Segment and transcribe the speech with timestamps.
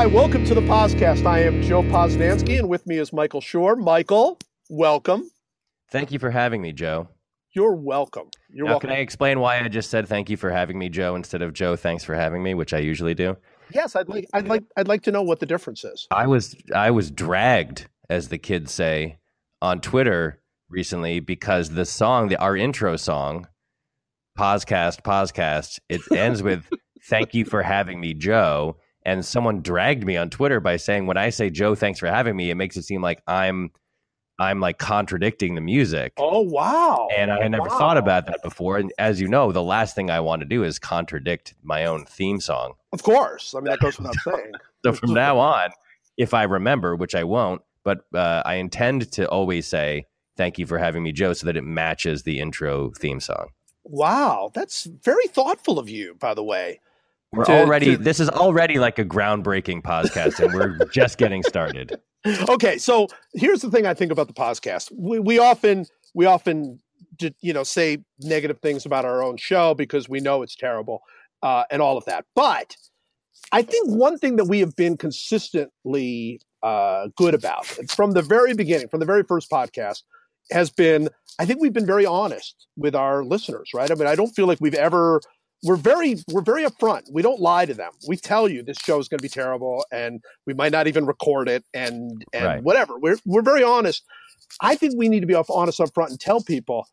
[0.00, 1.26] Hi, welcome to the podcast.
[1.26, 3.76] I am Joe Posnanski, and with me is Michael Schur.
[3.76, 4.38] Michael,
[4.70, 5.30] welcome.
[5.92, 7.08] Thank you for having me, Joe.
[7.52, 8.30] You're welcome.
[8.48, 8.88] You're now, welcome.
[8.88, 11.52] Can I explain why I just said thank you for having me, Joe, instead of
[11.52, 13.36] Joe, thanks for having me, which I usually do?
[13.74, 16.06] Yes, I'd like I'd like I'd like to know what the difference is.
[16.10, 19.18] I was I was dragged, as the kids say,
[19.60, 23.48] on Twitter recently because the song, the our intro song,
[24.38, 26.64] Poscast, Poscast, it ends with
[27.02, 28.78] thank you for having me, Joe.
[29.04, 32.36] And someone dragged me on Twitter by saying when I say Joe, thanks for having
[32.36, 33.70] me, it makes it seem like I'm
[34.40, 36.14] I'm like contradicting the music.
[36.16, 37.08] Oh wow!
[37.14, 37.78] And I had never wow.
[37.78, 38.78] thought about that before.
[38.78, 42.06] And as you know, the last thing I want to do is contradict my own
[42.06, 42.72] theme song.
[42.92, 44.52] Of course, I mean that goes without saying.
[44.82, 45.68] So from now on,
[46.16, 50.06] if I remember, which I won't, but uh, I intend to always say
[50.38, 53.48] thank you for having me, Joe, so that it matches the intro theme song.
[53.84, 56.80] Wow, that's very thoughtful of you, by the way.
[57.32, 57.96] We're To- already.
[57.96, 62.00] to- This is already like a groundbreaking podcast, and we're just getting started.
[62.48, 64.90] Okay, so here's the thing I think about the podcast.
[64.96, 66.80] We, we often we often
[67.40, 71.02] you know say negative things about our own show because we know it's terrible
[71.42, 72.24] uh, and all of that.
[72.34, 72.76] But
[73.52, 78.54] I think one thing that we have been consistently uh, good about from the very
[78.54, 80.02] beginning, from the very first podcast,
[80.50, 81.08] has been
[81.38, 83.90] I think we've been very honest with our listeners, right?
[83.90, 85.20] I mean, I don't feel like we've ever
[85.62, 87.02] we're very we're very upfront.
[87.12, 87.92] We don't lie to them.
[88.08, 91.06] We tell you this show is going to be terrible, and we might not even
[91.06, 92.62] record it, and and Right.
[92.62, 92.98] whatever.
[92.98, 94.02] We're we're very honest.
[94.60, 96.86] I think we need to be off honest up front and tell people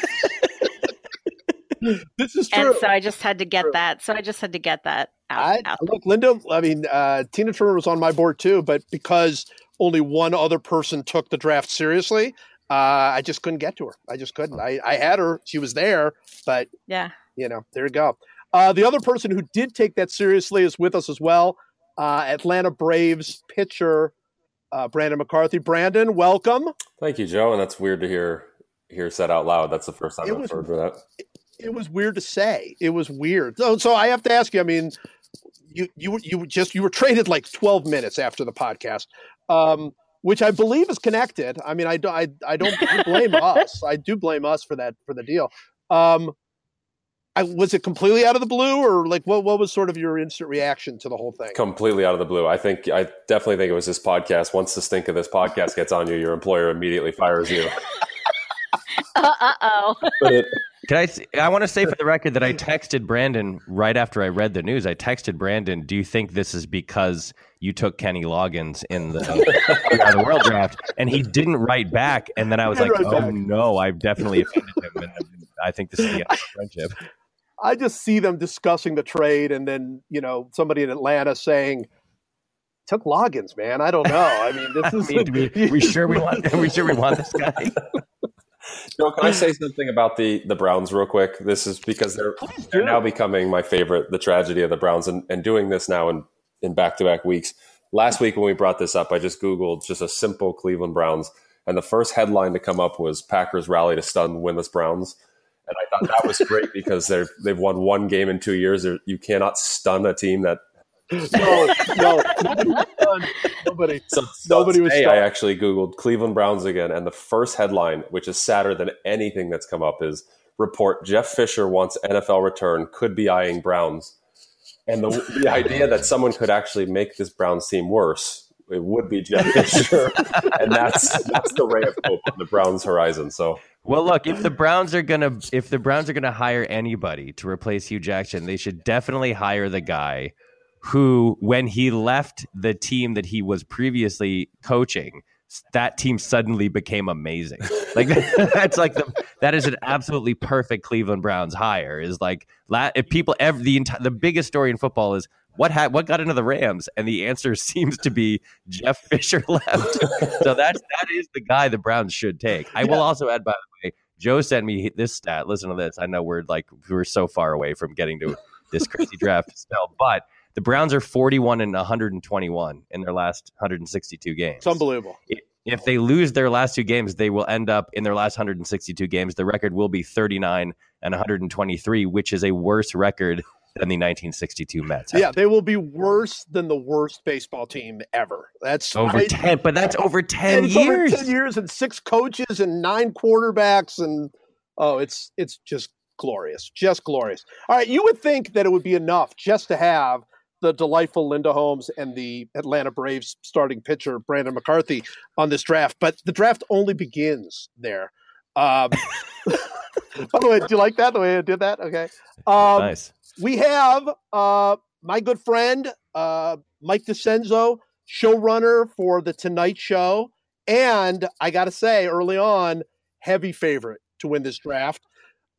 [2.17, 2.67] This is true.
[2.71, 3.71] and so I just had to get True.
[3.73, 4.01] that.
[4.03, 5.39] So I just had to get that out.
[5.43, 5.79] I, out.
[5.81, 6.39] look, Linda.
[6.51, 9.45] I mean, uh, Tina Turner was on my board too, but because
[9.79, 12.35] only one other person took the draft seriously,
[12.69, 12.73] uh,
[13.15, 13.93] I just couldn't get to her.
[14.09, 14.59] I just couldn't.
[14.59, 16.13] I, I had her; she was there,
[16.45, 17.09] but Yeah.
[17.35, 18.17] you know, there you go.
[18.53, 21.57] Uh, the other person who did take that seriously is with us as well.
[21.97, 24.13] Uh, Atlanta Braves pitcher
[24.71, 25.57] uh, Brandon McCarthy.
[25.57, 26.65] Brandon, welcome.
[26.99, 27.51] Thank you, Joe.
[27.53, 28.45] And that's weird to hear
[28.89, 29.67] hear said out loud.
[29.71, 30.97] That's the first time It I've was- heard that.
[31.63, 32.75] It was weird to say.
[32.79, 33.57] It was weird.
[33.57, 34.59] So, so I have to ask you.
[34.59, 34.91] I mean,
[35.73, 39.07] you you you were just you were traded like twelve minutes after the podcast,
[39.49, 41.57] um, which I believe is connected.
[41.65, 42.75] I mean, I do, I I don't
[43.05, 43.83] blame us.
[43.83, 45.51] I do blame us for that for the deal.
[45.89, 46.31] Um,
[47.35, 49.97] I, was it completely out of the blue, or like what what was sort of
[49.97, 51.49] your instant reaction to the whole thing?
[51.55, 52.45] Completely out of the blue.
[52.45, 54.53] I think I definitely think it was this podcast.
[54.53, 57.69] Once the stink of this podcast gets on you, your employer immediately fires you.
[59.15, 59.95] Uh oh.
[60.21, 60.45] But it,
[60.87, 61.07] Can I?
[61.39, 64.53] I want to say for the record that I texted Brandon right after I read
[64.53, 64.87] the news.
[64.87, 69.19] I texted Brandon, "Do you think this is because you took Kenny Loggins in the,
[69.19, 72.29] the World draft?" And he didn't write back.
[72.35, 73.33] And then I was like, "Oh back.
[73.33, 75.11] no, I've definitely offended him." And
[75.63, 76.91] I think this is the end of the friendship.
[77.63, 81.85] I just see them discussing the trade, and then you know somebody in Atlanta saying,
[82.87, 84.17] "Took Loggins, man." I don't know.
[84.17, 86.51] I mean, this I is mean, we, we sure we want?
[86.53, 87.69] We sure we want this guy?
[88.97, 91.39] Joe, can I say something about the the Browns real quick?
[91.39, 92.35] This is because they're
[92.71, 94.11] they're now becoming my favorite.
[94.11, 96.23] The tragedy of the Browns, and, and doing this now in
[96.61, 97.53] in back to back weeks.
[97.91, 101.31] Last week when we brought this up, I just googled just a simple Cleveland Browns,
[101.65, 105.15] and the first headline to come up was Packers rally to stun winless Browns.
[105.67, 108.83] And I thought that was great because they're they've won one game in two years.
[108.83, 110.59] They're, you cannot stun a team that.
[111.11, 111.65] No,
[111.97, 113.23] no, nobody was done.
[113.65, 114.01] Nobody.
[114.07, 118.27] So, so was today I actually googled Cleveland Browns again, and the first headline, which
[118.27, 120.23] is sadder than anything that's come up, is
[120.57, 124.15] report Jeff Fisher wants NFL return, could be eyeing Browns.
[124.87, 125.09] And the,
[125.41, 129.45] the idea that someone could actually make this Browns team worse, it would be Jeff
[129.53, 130.11] Fisher,
[130.59, 133.31] and that's that's the ray of hope on the Browns' horizon.
[133.31, 137.33] So Well, look, if the Browns are gonna if the Browns are gonna hire anybody
[137.33, 140.33] to replace Hue Jackson, they should definitely hire the guy
[140.83, 145.21] who, when he left the team that he was previously coaching,
[145.73, 147.59] that team suddenly became amazing.
[147.93, 148.07] Like
[148.53, 151.99] that's like the that is an absolutely perfect Cleveland Browns hire.
[151.99, 152.47] Is like
[152.95, 156.21] if people ever the entire the biggest story in football is what ha- what got
[156.21, 159.99] into the Rams, and the answer seems to be Jeff Fisher left.
[160.41, 162.69] so that's that is the guy the Browns should take.
[162.73, 165.47] I will also add, by the way, Joe sent me this stat.
[165.47, 165.97] Listen to this.
[165.99, 168.37] I know we're like we're so far away from getting to
[168.71, 170.23] this crazy draft spell, but
[170.53, 174.57] the Browns are 41 and 121 in their last 162 games.
[174.57, 175.17] It's unbelievable.
[175.65, 179.05] If they lose their last two games, they will end up in their last 162
[179.07, 179.35] games.
[179.35, 183.43] The record will be 39 and 123, which is a worse record
[183.75, 185.13] than the 1962 Mets.
[185.13, 188.49] Yeah, they will be worse than the worst baseball team ever.
[188.61, 192.59] That's over I- 10, but that's over 10 it's over ten years and six coaches
[192.59, 194.31] and nine quarterbacks and
[194.77, 197.45] oh, it's it's just glorious, just glorious.
[197.69, 200.21] All right, you would think that it would be enough just to have
[200.61, 205.03] the delightful Linda Holmes and the Atlanta Braves starting pitcher Brandon McCarthy
[205.37, 208.11] on this draft, but the draft only begins there.
[208.55, 208.89] Um,
[209.45, 211.79] by the way, do you like that the way I did that?
[211.79, 212.07] Okay.
[212.45, 213.11] Um, nice.
[213.41, 217.77] we have uh, my good friend, uh, Mike DiCenzo,
[218.07, 220.31] showrunner for the Tonight Show,
[220.67, 222.83] and I got to say, early on,
[223.19, 225.01] heavy favorite to win this draft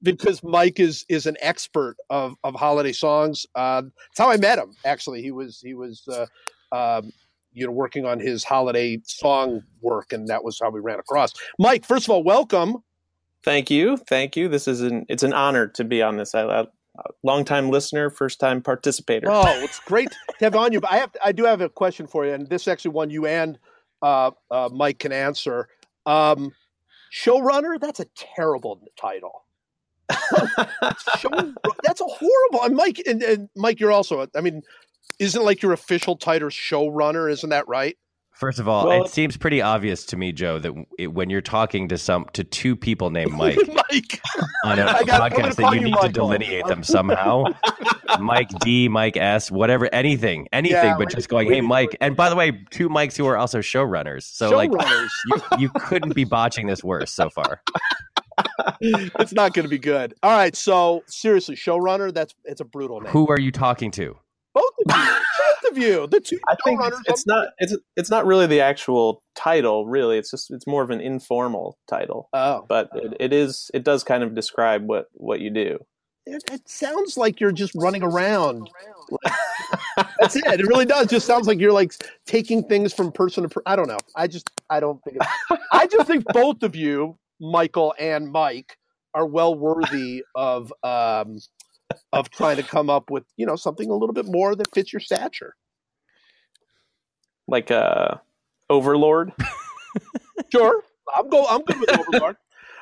[0.02, 3.47] because Mike is is an expert of of holiday songs.
[3.54, 4.75] Uh, that's how I met him.
[4.85, 6.26] Actually, he was he was uh,
[6.75, 7.12] um,
[7.52, 11.32] you know working on his holiday song work, and that was how we ran across.
[11.59, 12.82] Mike, first of all, welcome.
[13.44, 14.49] Thank you, thank you.
[14.49, 16.35] This is an it's an honor to be on this.
[16.35, 16.66] I, I
[17.23, 19.28] long time listener, first time participator.
[19.30, 20.80] Oh, it's great to have on you.
[20.80, 23.11] But I have I do have a question for you, and this is actually one
[23.11, 23.59] you and
[24.02, 25.68] uh, uh, Mike can answer.
[26.06, 26.52] Um,
[27.12, 29.41] showrunner, that's a terrible title.
[31.19, 31.31] Show,
[31.83, 32.62] that's a horrible.
[32.64, 34.26] And Mike and, and Mike, you're also.
[34.35, 34.62] I mean,
[35.19, 37.31] isn't like your official title showrunner?
[37.31, 37.97] Isn't that right?
[38.35, 41.42] First of all, Well- it seems pretty obvious to me, Joe, that it, when you're
[41.42, 44.21] talking to some to two people named Mike Mike.
[44.64, 47.45] on a I got- podcast, that you you need to delineate them somehow.
[48.21, 51.97] Mike D, Mike S, whatever, anything, anything, Yeah, but just going, hey, Mike.
[52.00, 54.25] And by the way, two Mikes who are also showrunners.
[54.25, 57.62] So like, you, you couldn't be botching this worse so far.
[58.80, 60.14] it's not going to be good.
[60.22, 60.54] All right.
[60.56, 62.12] So seriously, showrunner.
[62.12, 63.12] That's it's a brutal name.
[63.12, 64.16] Who are you talking to?
[64.54, 65.02] Both of you.
[65.62, 66.06] Both of you.
[66.08, 69.86] The two I think it's, it's not it's it's not really the actual title.
[69.86, 72.28] Really, it's just it's more of an informal title.
[72.32, 75.78] Oh, But it, it is it does kind of describe what what you do.
[76.26, 78.68] it, it sounds like you're just running around.
[80.20, 80.44] That's it.
[80.46, 81.06] It really does.
[81.08, 81.92] Just sounds like you're like
[82.26, 83.62] taking things from person to person.
[83.66, 83.98] I don't know.
[84.16, 85.16] I just I don't think.
[85.20, 88.78] It's, I just think both of you, Michael and Mike,
[89.14, 91.38] are well worthy of um
[92.12, 94.92] of trying to come up with you know something a little bit more that fits
[94.92, 95.54] your stature.
[97.46, 98.16] Like uh,
[98.70, 99.33] Overlord.
[100.50, 100.83] Sure,
[101.16, 101.46] I'm go.
[101.46, 102.37] I'm good with Overlord.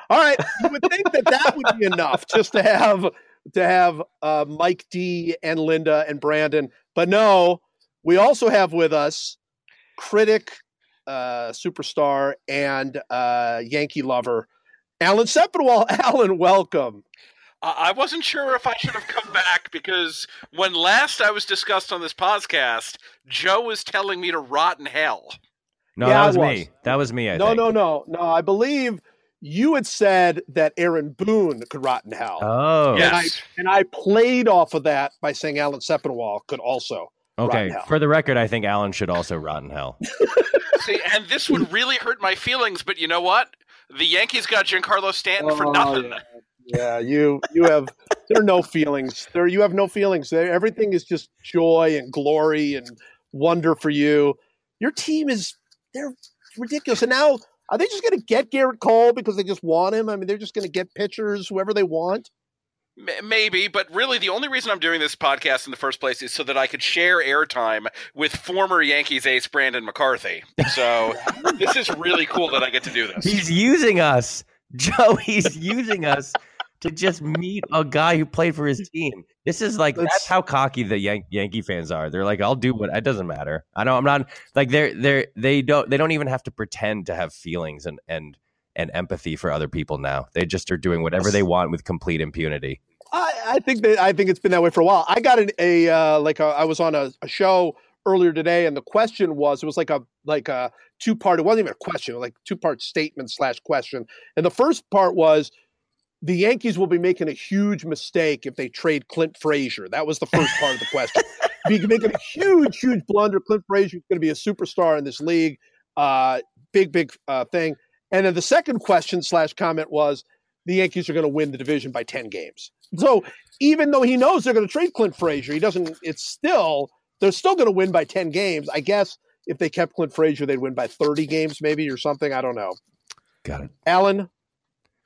[0.09, 3.05] All right, you would think that that would be enough just to have
[3.53, 7.61] to have uh, Mike D and Linda and Brandon, but no,
[8.03, 9.37] we also have with us
[9.97, 10.51] critic,
[11.07, 14.47] uh, superstar, and uh, Yankee lover,
[14.99, 15.85] Alan Sepinwall.
[15.89, 17.03] Alan, welcome.
[17.61, 21.45] I I wasn't sure if I should have come back because when last I was
[21.45, 25.27] discussed on this podcast, Joe was telling me to rot in hell.
[25.97, 26.47] No, Yeah, that was, was.
[26.47, 26.69] me.
[26.83, 27.29] That was me.
[27.29, 27.57] I no, think.
[27.57, 28.21] no, no, no.
[28.21, 28.99] I believe
[29.41, 32.39] you had said that Aaron Boone could rot in hell.
[32.41, 33.21] Oh, Yeah.
[33.21, 33.41] Yes.
[33.57, 37.11] And I played off of that by saying Alan Sepinwall could also.
[37.45, 37.69] Okay.
[37.69, 37.83] Hell.
[37.87, 39.97] For the record, I think Alan should also rot in hell.
[40.81, 43.55] See, and this would really hurt my feelings, but you know what?
[43.97, 46.11] The Yankees got Giancarlo Stanton for Oh, nothing.
[46.11, 46.19] Yeah.
[46.65, 47.89] Yeah, you you have
[48.29, 49.27] there are no feelings.
[49.33, 50.29] There you have no feelings.
[50.29, 52.87] There everything is just joy and glory and
[53.33, 54.35] wonder for you.
[54.79, 55.55] Your team is
[55.93, 56.13] they're
[56.57, 57.01] ridiculous.
[57.01, 60.09] And now are they just going to get Gerrit Cole because they just want him?
[60.09, 62.29] I mean, they're just going to get pitchers whoever they want.
[62.97, 66.21] M- Maybe, but really, the only reason I'm doing this podcast in the first place
[66.21, 70.43] is so that I could share airtime with former Yankees ace Brandon McCarthy.
[70.73, 71.13] So
[71.57, 73.23] this is really cool that I get to do this.
[73.23, 74.43] He's using us,
[74.75, 75.15] Joe.
[75.15, 76.33] He's using us
[76.81, 79.23] to just meet a guy who played for his team.
[79.45, 82.09] This is like that's how cocky the Yan- Yankee fans are.
[82.09, 83.63] They're like, I'll do what it doesn't matter.
[83.75, 87.07] I know I'm not like they're they're they don't they don't even have to pretend
[87.07, 88.37] to have feelings and and
[88.75, 90.27] and empathy for other people now.
[90.33, 92.81] They just are doing whatever they want with complete impunity.
[93.13, 95.05] I, I think that I think it's been that way for a while.
[95.07, 98.65] I got an, a uh, like a, I was on a, a show earlier today,
[98.65, 101.39] and the question was it was like a like a two part.
[101.39, 104.05] It wasn't even a question, like two part statement slash question.
[104.37, 105.51] And the first part was
[106.21, 109.89] the Yankees will be making a huge mistake if they trade Clint Frazier.
[109.89, 111.23] That was the first part of the question.
[111.67, 113.39] be making a huge, huge blunder.
[113.39, 115.57] Clint Frazier is going to be a superstar in this league.
[115.97, 116.39] Uh,
[116.71, 117.75] big, big uh, thing.
[118.11, 120.23] And then the second question slash comment was
[120.65, 122.71] the Yankees are going to win the division by 10 games.
[122.97, 123.23] So
[123.59, 127.31] even though he knows they're going to trade Clint Frazier, he doesn't, it's still, they're
[127.31, 128.69] still going to win by 10 games.
[128.69, 132.33] I guess if they kept Clint Frazier, they'd win by 30 games maybe or something.
[132.33, 132.73] I don't know.
[133.43, 133.69] Got it.
[133.85, 134.29] Alan,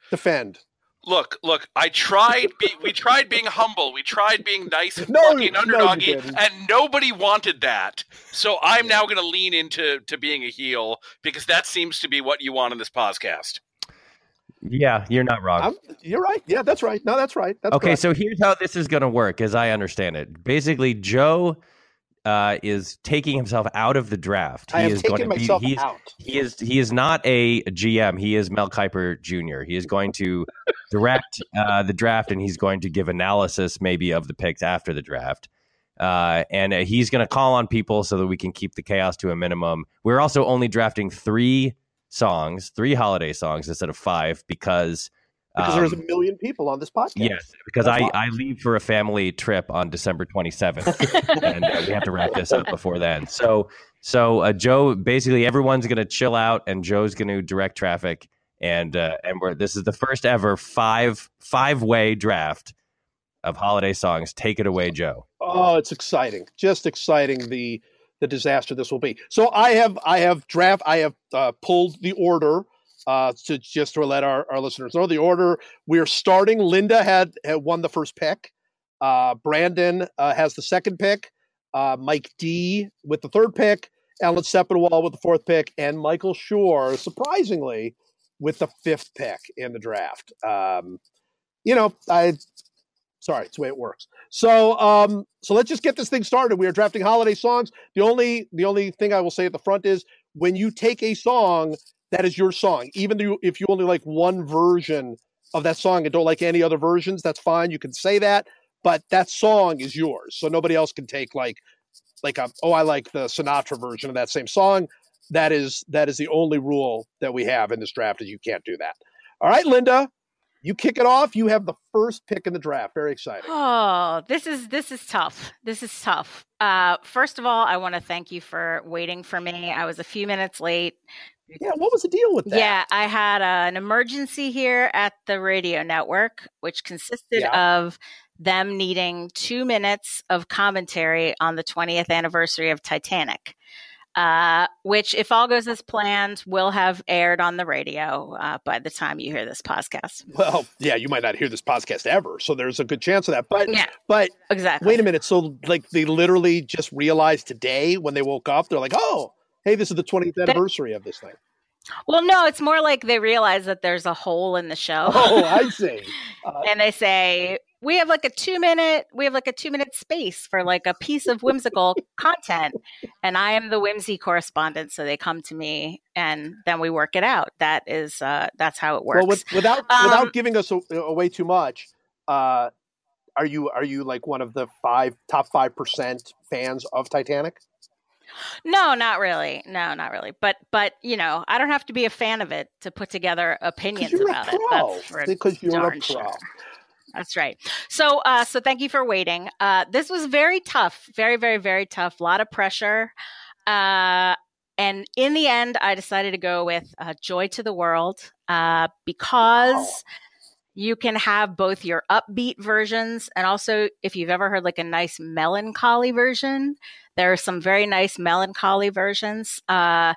[0.09, 0.59] defend.
[1.05, 2.47] Look, look, I tried.
[2.59, 3.93] Be, we tried being humble.
[3.93, 6.35] We tried being nice and No, fucking underdoggy, didn't.
[6.37, 8.03] and nobody wanted that.
[8.31, 12.07] So I'm now going to lean into to being a heel because that seems to
[12.07, 13.59] be what you want in this podcast.
[14.67, 15.61] Yeah, you're not wrong.
[15.61, 16.41] I'm, you're right.
[16.47, 16.99] Yeah, that's right.
[17.05, 17.55] No, that's right.
[17.61, 18.01] That's okay, correct.
[18.01, 20.43] so here's how this is going to work, as I understand it.
[20.43, 21.57] Basically, Joe
[22.25, 24.73] uh, is taking himself out of the draft.
[24.73, 25.97] I am is going to myself be, he's, out.
[26.17, 28.19] He is he is not a GM.
[28.19, 29.61] He is Mel Kiper Jr.
[29.61, 30.45] He is going to
[30.91, 34.91] direct uh, the draft, and he's going to give analysis maybe of the picks after
[34.91, 35.47] the draft.
[35.99, 38.83] Uh, and uh, he's going to call on people so that we can keep the
[38.83, 39.85] chaos to a minimum.
[40.03, 41.73] We're also only drafting three
[42.09, 45.09] songs, three holiday songs instead of five, because
[45.55, 47.13] because Um, there's a million people on this podcast.
[47.15, 48.25] Yes, because That's I.
[48.25, 52.33] I leave for a family trip on December 27th, and uh, we have to wrap
[52.33, 53.27] this up before then.
[53.27, 53.69] So,
[54.01, 58.27] so uh, Joe, basically everyone's going to chill out, and Joe's going to direct traffic,
[58.59, 62.73] and uh, and we're this is the first ever five five way draft
[63.43, 64.33] of holiday songs.
[64.33, 65.25] Take it away, Joe.
[65.39, 66.47] Oh, it's exciting!
[66.57, 67.81] Just exciting the
[68.19, 69.17] the disaster this will be.
[69.29, 72.63] So I have I have draft I have uh, pulled the order
[73.07, 75.57] uh, to just to let our, our listeners know the order.
[75.87, 76.59] We're starting.
[76.59, 78.51] Linda had, had won the first pick.
[79.01, 81.31] Uh, Brandon uh, has the second pick.
[81.73, 83.89] Uh, Mike D with the third pick.
[84.21, 87.95] Alan Sepinwall with the fourth pick, and Michael Schur, surprisingly,
[88.39, 90.31] with the fifth pick in the draft.
[90.41, 90.99] Um,
[91.65, 92.37] you know, I
[93.19, 94.07] sorry, it's the way it works.
[94.29, 96.57] So, um, so let's just get this thing started.
[96.57, 97.71] We are drafting holiday songs.
[97.95, 101.01] The only the only thing I will say at the front is when you take
[101.03, 101.75] a song,
[102.11, 102.89] that is your song.
[102.93, 105.17] Even though if you only like one version
[105.53, 107.71] of that song and don't like any other versions, that's fine.
[107.71, 108.47] You can say that,
[108.83, 110.37] but that song is yours.
[110.37, 111.57] So nobody else can take like
[112.23, 114.87] like a oh I like the Sinatra version of that same song.
[115.31, 118.39] That is that is the only rule that we have in this draft is you
[118.39, 118.95] can't do that.
[119.41, 120.07] All right, Linda,
[120.65, 121.35] you kick it off.
[121.35, 122.95] You have the first pick in the draft.
[122.95, 123.49] Very exciting.
[123.49, 125.51] Oh, this is this is tough.
[125.63, 126.43] This is tough.
[126.59, 129.71] Uh, first of all, I want to thank you for waiting for me.
[129.71, 130.95] I was a few minutes late.
[131.47, 132.57] Yeah, what was the deal with that?
[132.57, 137.77] Yeah, I had uh, an emergency here at the radio network, which consisted Yeah.
[137.77, 137.99] of
[138.39, 143.55] them needing two minutes of commentary on the 20th anniversary of Titanic.
[144.15, 148.79] Uh, which, if all goes as planned, will have aired on the radio uh, by
[148.79, 150.23] the time you hear this podcast.
[150.37, 153.33] Well, yeah, you might not hear this podcast ever, so there's a good chance of
[153.33, 153.47] that.
[153.49, 154.87] But Yeah, but exactly.
[154.87, 158.79] wait a minute, so like they literally just realized today when they woke up, they're
[158.79, 159.33] like, oh,
[159.65, 161.33] hey, this is the 20th anniversary of this thing.
[162.07, 165.11] Well, no, it's more like they realize that there's a hole in the show.
[165.13, 166.01] Oh, I see.
[166.43, 169.69] Uh, and they say we have like a two minute we have like a two
[169.69, 172.73] minute space for like a piece of whimsical content
[173.21, 177.15] and i am the whimsy correspondent so they come to me and then we work
[177.15, 180.57] it out that is uh that's how it works well, with, without Um, without giving
[180.57, 181.87] us away too much,
[182.27, 182.69] uh,
[183.37, 187.59] are you are you like one of the five top five percent fans of Titanic?
[188.63, 192.05] No not really no not really but but you know i don't have to be
[192.05, 195.99] a fan of it to put together opinions about it that's Because you're a pro.
[196.01, 196.37] sure.
[197.13, 197.57] That's right.
[197.89, 199.49] So, uh, so thank you for waiting.
[199.59, 202.19] Uh, this was very tough, very, very, very tough.
[202.19, 203.13] A lot of pressure,
[203.65, 204.35] uh,
[204.77, 208.89] and in the end, I decided to go with uh, "Joy to the World" uh,
[209.05, 210.03] because
[210.75, 214.83] you can have both your upbeat versions and also, if you've ever heard like a
[214.83, 216.75] nice melancholy version,
[217.15, 219.61] there are some very nice melancholy versions.
[219.69, 220.13] Uh,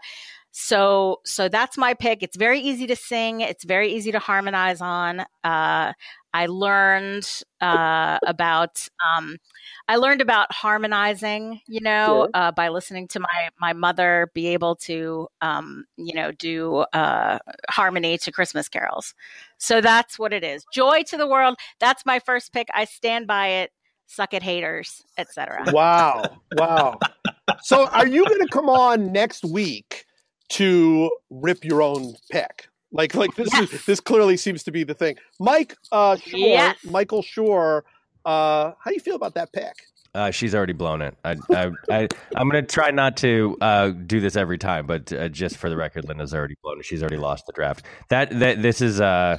[0.61, 2.21] so, so that's my pick.
[2.21, 3.43] It's very easy to sing.
[3.43, 5.21] It's very easy to harmonize on.
[5.45, 5.93] Uh,
[6.35, 9.37] I learned uh, about um,
[9.87, 12.31] I learned about harmonizing, you know, Sure.
[12.35, 17.39] uh, by listening to my my mother be able to, um, you know, do uh,
[17.71, 19.15] harmony to Christmas carols.
[19.59, 20.67] So that's what it is.
[20.75, 21.57] Joy to the world.
[21.79, 22.67] That's my first pick.
[22.75, 23.71] I stand by it.
[24.09, 25.67] Suck it, haters, etc.
[25.73, 26.25] Wow,
[26.57, 26.99] wow.
[27.63, 30.07] So, are you going to come on next week
[30.51, 32.69] to rip your own pick?
[32.91, 35.17] Like, like this is this clearly seems to be the thing.
[35.39, 36.77] Mike uh, Schur, Yes.
[36.85, 37.83] Michael Schur.
[38.25, 39.75] Uh, how do you feel about that pick?
[40.15, 41.15] Uh, she's already blown it.
[41.23, 45.13] I, I, I, I'm going to try not to uh, do this every time, but
[45.13, 46.87] uh, just for the record, Linda's already blown it.
[46.87, 47.85] She's already lost the draft.
[48.09, 49.39] That that this is uh,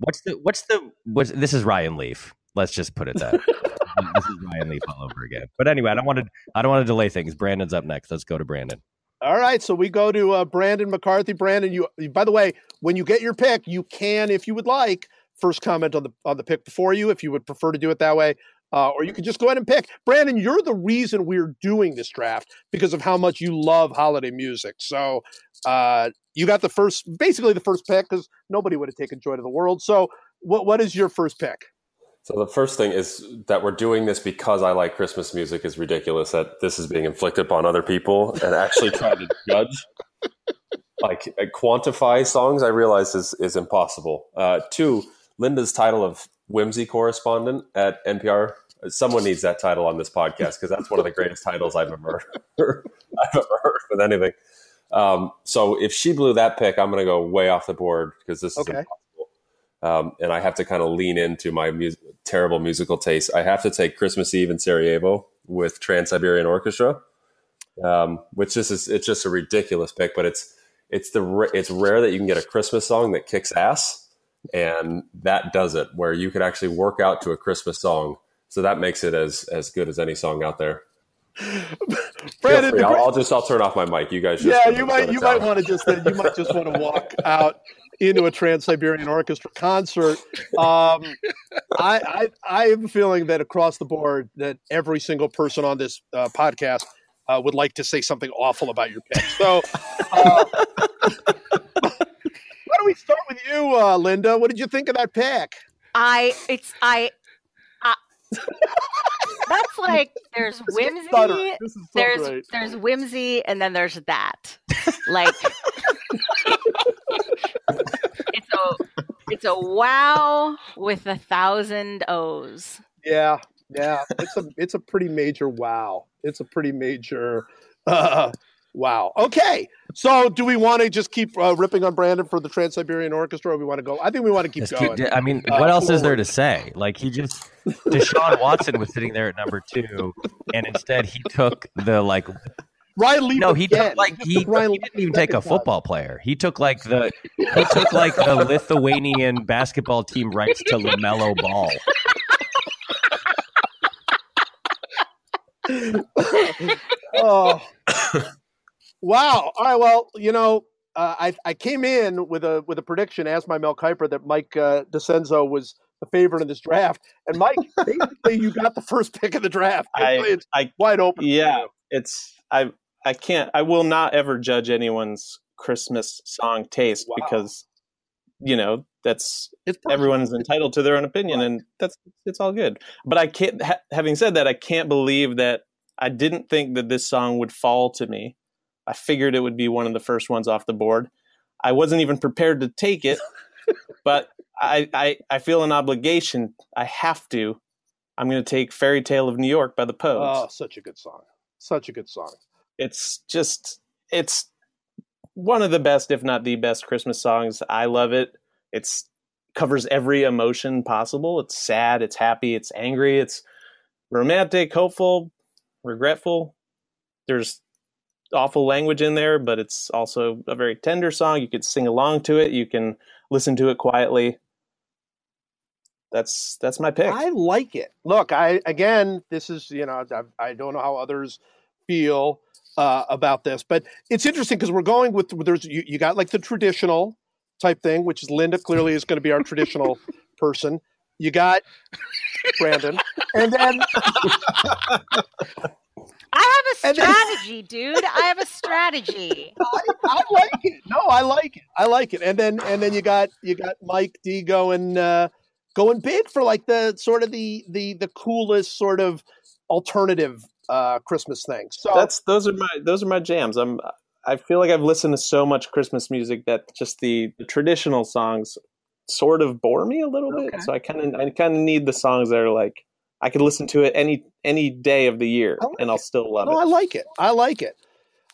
[0.00, 2.34] what's the what's the what's this is Ryan Leaf.
[2.54, 3.32] Let's just put it that.
[4.14, 5.46] this is Ryan Leaf all over again.
[5.56, 6.24] But anyway, I don't want to
[6.54, 7.34] I don't want to delay things.
[7.36, 8.10] Brandon's up next.
[8.10, 8.82] Let's go to Brandon.
[9.22, 11.32] All right, so we go to uh, Brandon McCarthy.
[11.32, 11.86] Brandon, you.
[12.10, 15.08] By the way, when you get your pick, you can, if you would like,
[15.40, 17.88] first comment on the on the pick before you, if you would prefer to do
[17.90, 18.34] it that way,
[18.72, 19.88] uh, or you can just go ahead and pick.
[20.04, 24.32] Brandon, you're the reason we're doing this draft because of how much you love holiday
[24.32, 24.74] music.
[24.78, 25.22] So
[25.66, 29.36] uh, you got the first, basically the first pick, because nobody would have taken Joy
[29.36, 29.82] to the World.
[29.82, 30.08] So
[30.40, 31.66] what what is your first pick?
[32.24, 35.76] So the first thing is that we're doing this because I like Christmas music is
[35.76, 39.84] ridiculous that this is being inflicted upon other people and actually trying to judge
[41.02, 44.26] like uh, quantify songs I realize is is impossible.
[44.36, 45.02] Uh, two,
[45.38, 48.52] Linda's title of whimsy correspondent at NPR.
[48.86, 51.92] Someone needs that title on this podcast because that's one of the greatest titles I've
[51.92, 52.22] ever
[52.58, 52.86] heard,
[53.22, 54.32] I've ever heard with anything.
[54.92, 58.12] Um, so if she blew that pick, I'm going to go way off the board
[58.20, 59.01] because this is impossible.
[59.82, 63.30] Um, and I have to kind of lean into my mus- terrible musical taste.
[63.34, 67.00] I have to take Christmas Eve in Sarajevo with Trans Siberian Orchestra,
[67.82, 70.54] um, which is it's just a ridiculous pick, but it's
[70.88, 74.08] it's the it's rare that you can get a Christmas song that kicks ass,
[74.54, 75.88] and that does it.
[75.96, 78.16] Where you could actually work out to a Christmas song,
[78.48, 80.82] so that makes it as as good as any song out there.
[82.42, 84.12] Brandon, I'll, I'll just I'll turn off my mic.
[84.12, 86.72] You guys, just yeah, you might you might want to just you might just want
[86.72, 87.60] to walk out
[88.00, 90.18] into a Trans Siberian Orchestra concert.
[90.58, 91.04] Um,
[91.78, 95.78] I, I I have a feeling that across the board that every single person on
[95.78, 96.84] this uh, podcast
[97.28, 99.22] uh, would like to say something awful about your pick.
[99.24, 99.62] So.
[100.12, 100.44] Uh,
[102.72, 104.38] Why don't we start with you, uh, Linda?
[104.38, 105.52] What did you think of that pick?
[105.94, 107.10] I it's I.
[107.82, 107.94] I
[109.48, 111.08] that's like there's whimsy.
[111.10, 111.54] So
[111.94, 112.44] there's great.
[112.50, 114.58] there's whimsy and then there's that
[115.08, 115.34] like
[118.32, 118.76] it's a
[119.30, 123.38] it's a wow with a thousand o's Yeah,
[123.70, 124.02] yeah.
[124.18, 126.04] It's a it's a pretty major wow.
[126.22, 127.46] It's a pretty major
[127.86, 128.30] uh,
[128.74, 129.12] wow.
[129.16, 132.74] Okay, so do we want to just keep uh, ripping on Brandon for the Trans
[132.74, 133.98] Siberian Orchestra, or we want to go?
[134.00, 134.96] I think we want to keep Just going.
[134.96, 136.70] keep- I mean, Uh, what else is there to say?
[136.74, 140.12] Like he just Deshaun Watson was sitting there at number two,
[140.54, 142.28] and instead he took the like.
[142.96, 143.90] Ryan Leaf No, he again.
[143.90, 145.42] took like he, took Ryan he didn't even take a time.
[145.42, 146.20] football player.
[146.22, 151.70] He took like the he took like the Lithuanian basketball team rights to Lamelo Ball.
[157.16, 157.60] oh,
[159.00, 159.52] wow!
[159.56, 160.64] All right, well, you know,
[160.96, 164.26] uh, I I came in with a with a prediction, as my Mel Kiper, that
[164.26, 168.82] Mike uh, DiCenzo was the favorite in this draft, and Mike, basically, you got the
[168.82, 169.88] first pick of the draft.
[169.94, 171.24] I, it's I wide open.
[171.24, 172.70] yeah, it's I
[173.04, 177.16] I can't I will not ever judge anyone's Christmas song taste Wow.
[177.18, 177.66] because
[178.40, 182.78] you know that's it's everyone's entitled to their own opinion and that's it's all good.
[183.04, 185.62] But I can't ha- having said that I can't believe that
[185.98, 188.36] I didn't think that this song would fall to me.
[188.86, 191.08] I figured it would be one of the first ones off the board.
[191.62, 193.18] I wasn't even prepared to take it,
[194.04, 194.28] but
[194.60, 196.54] I, I I feel an obligation.
[196.76, 197.60] I have to.
[198.18, 200.44] I'm going to take "Fairy Tale of New York" by the Pogues.
[200.44, 201.20] Oh, such a good song.
[201.58, 202.32] Such a good song.
[202.82, 204.46] It's just it's
[205.34, 207.62] one of the best if not the best christmas songs.
[207.68, 208.32] I love it.
[208.72, 209.08] It's
[209.54, 211.40] covers every emotion possible.
[211.40, 213.42] It's sad it's happy it's angry it's
[214.10, 215.30] romantic hopeful
[215.84, 216.54] regretful.
[217.26, 217.60] There's
[218.32, 221.40] awful language in there but it's also a very tender song.
[221.40, 222.50] You could sing along to it.
[222.52, 222.96] You can
[223.30, 224.38] listen to it quietly.
[226.10, 227.12] That's that's my pick.
[227.12, 227.94] I like it.
[228.04, 231.38] Look, I again, this is you know, I, I don't know how others
[231.86, 232.40] feel
[232.76, 236.30] uh, about this, but it's interesting because we're going with there's you, you got like
[236.30, 237.16] the traditional
[237.60, 239.98] type thing, which is Linda clearly is going to be our traditional
[240.38, 240.80] person.
[241.18, 241.62] You got
[242.58, 242.98] Brandon,
[243.34, 243.80] and then
[246.34, 250.80] i have a And then- strategy dude i have a strategy I, I like it.
[250.86, 251.62] No, I like it.
[251.76, 252.22] I like it.
[252.22, 255.28] And then and then you got you got Mike D going uh,
[255.74, 259.22] going big for like the sort of the the the coolest sort of
[259.70, 261.68] alternative uh, Christmas thing.
[261.70, 263.56] So that's those are my those are my jams.
[263.56, 263.80] I'm
[264.24, 268.04] I feel like I've listened to so much Christmas music that just the, the traditional
[268.04, 268.56] songs
[269.08, 270.50] sort of bore me a little Okay.
[270.50, 270.62] bit.
[270.62, 272.84] So I kind of I kind of need the songs that are like
[273.20, 276.32] I could listen to it any any day of the year like and I'll still
[276.32, 276.52] love it.
[276.52, 277.06] No, I like it.
[277.18, 277.76] I like it.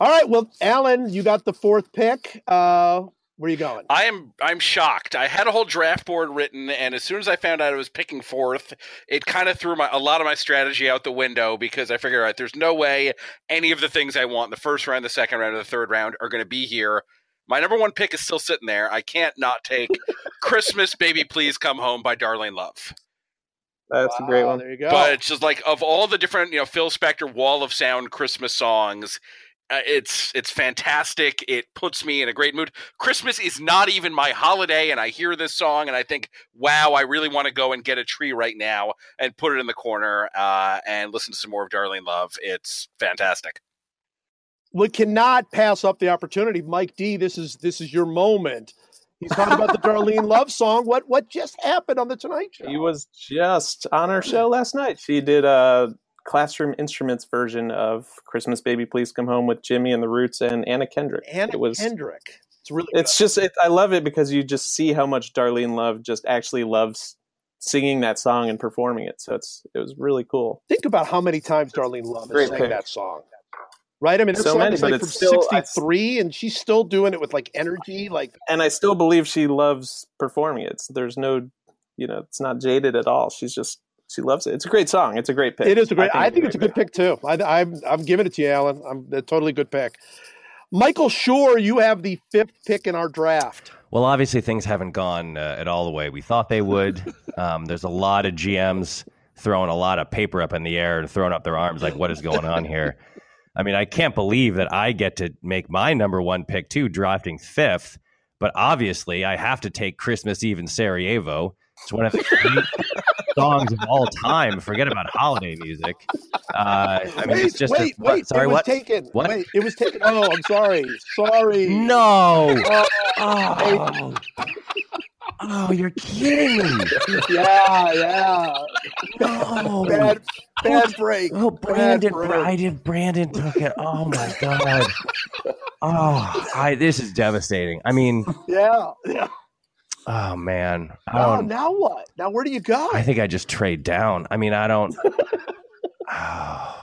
[0.01, 0.29] All right.
[0.29, 2.43] Well, Alan, you got the fourth pick.
[2.47, 3.05] Uh,
[3.39, 3.87] where are you going?
[3.89, 5.15] I am I'm shocked.
[5.15, 7.77] I had a whole draft board written, and as soon as I found out I
[7.77, 8.75] was picking fourth,
[9.07, 11.99] it kind of threw my a lot of my strategy out the window because I
[11.99, 13.13] figured, all right, there's no way
[13.49, 15.65] any of the things I want in the first round, the second round, or the
[15.65, 17.05] third round are going to be here.
[17.47, 18.93] My number one pick is still sitting there.
[18.93, 19.91] I can't not take
[20.43, 22.93] Christmas Baby Please Come Home by Darlene Love.
[23.89, 24.59] That's a great one.
[24.59, 24.91] There you go.
[24.91, 28.11] But it's just like of all the different, you know, Phil Spector Wall of Sound
[28.11, 29.19] Christmas songs,
[29.71, 31.45] uh, it's it's fantastic.
[31.47, 32.73] It puts me in a great mood.
[32.99, 36.93] Christmas is not even my holiday, and I hear this song and I think, wow,
[36.93, 39.67] I really want to go and get a tree right now and put it in
[39.67, 42.33] the corner uh, and listen to some more of Darlene Love.
[42.43, 43.61] It's fantastic.
[44.73, 46.63] we cannot pass up the opportunity.
[46.63, 48.73] Mike D, this is this is your moment.
[49.21, 50.85] He's talking about the Darlene Love song.
[50.87, 52.69] What what just happened on the Tonight Show?
[52.69, 54.99] He was just on our show last night.
[55.01, 55.93] She did a
[56.29, 60.67] classroom instruments version of Christmas Baby Please Come Home with Jimmy and the Roots and
[60.69, 61.25] Anna Kendrick.
[61.33, 62.41] Anna it was Kendrick.
[62.61, 65.75] It's really it's just it, I love it because you just see how much Darlene
[65.75, 67.17] Love just actually loves
[67.61, 69.21] singing that song and performing it.
[69.23, 70.63] So it's it was really cool.
[70.69, 72.69] think about how many times Darlene Love has sang pick.
[72.71, 73.23] that song.
[74.01, 74.21] Right?
[74.21, 76.35] I mean, her So song many, is but like from it's still- I- '63, and
[76.35, 78.09] she's still doing it with like energy.
[78.11, 80.73] Like, And I still believe she loves performing it.
[80.73, 81.49] It's, there's no,
[81.97, 83.29] you know, it's not jaded at all.
[83.31, 84.55] She's just she loves it.
[84.55, 85.19] It's a great song.
[85.19, 85.67] It's a great pick.
[85.67, 86.11] it is a great.
[86.15, 87.19] I think, it's a good pick too.
[87.25, 88.83] I, I'm I'm giving it to you, Alan.
[88.89, 89.99] I'm a totally good pick.
[90.71, 93.73] Michael Schur, you have the fifth pick in our draft.
[93.91, 97.03] Well, obviously things haven't gone uh, at all the way we thought they would.
[97.39, 99.05] Um, there's a lot of GMs
[99.37, 101.95] throwing a lot of paper up in the air and throwing up their arms like,
[101.95, 102.97] "What is going on here?"
[103.55, 106.89] I mean, I can't believe that I get to make my number one pick too,
[106.89, 107.97] drafting fifth.
[108.41, 111.55] But obviously, I have to take Christmas Eve in Sarajevo.
[111.83, 112.65] It's one of the great
[113.35, 114.61] songs of all time.
[114.61, 115.97] Forget about holiday music.
[116.55, 118.15] Uh, I mean, wait, it's just wait, a, what?
[118.15, 118.27] wait.
[118.27, 118.65] Sorry, it was what?
[118.65, 119.05] taken.
[119.13, 119.29] What?
[119.31, 120.01] Wait, it was taken.
[120.03, 120.85] Oh, I'm sorry.
[121.15, 121.67] Sorry.
[121.69, 122.57] No.
[122.69, 122.85] Oh,
[123.21, 124.15] Oh,
[125.41, 126.85] oh, you're kidding me.
[127.31, 128.55] yeah, yeah.
[129.21, 129.85] No.
[129.89, 130.21] Bad,
[130.63, 131.33] bad break.
[131.35, 132.29] Oh, Brandon, break.
[132.31, 133.73] Brandon, Brandon took it.
[133.77, 134.87] Oh my god.
[135.83, 137.81] Oh, I, this is devastating.
[137.85, 139.29] I mean, Yeah, yeah.
[140.09, 142.09] Oh man, Oh, now what?
[142.19, 142.89] Now where do you go?
[142.93, 144.27] I think I just trade down.
[144.31, 144.95] I mean, I don't.
[146.11, 146.75] Oh,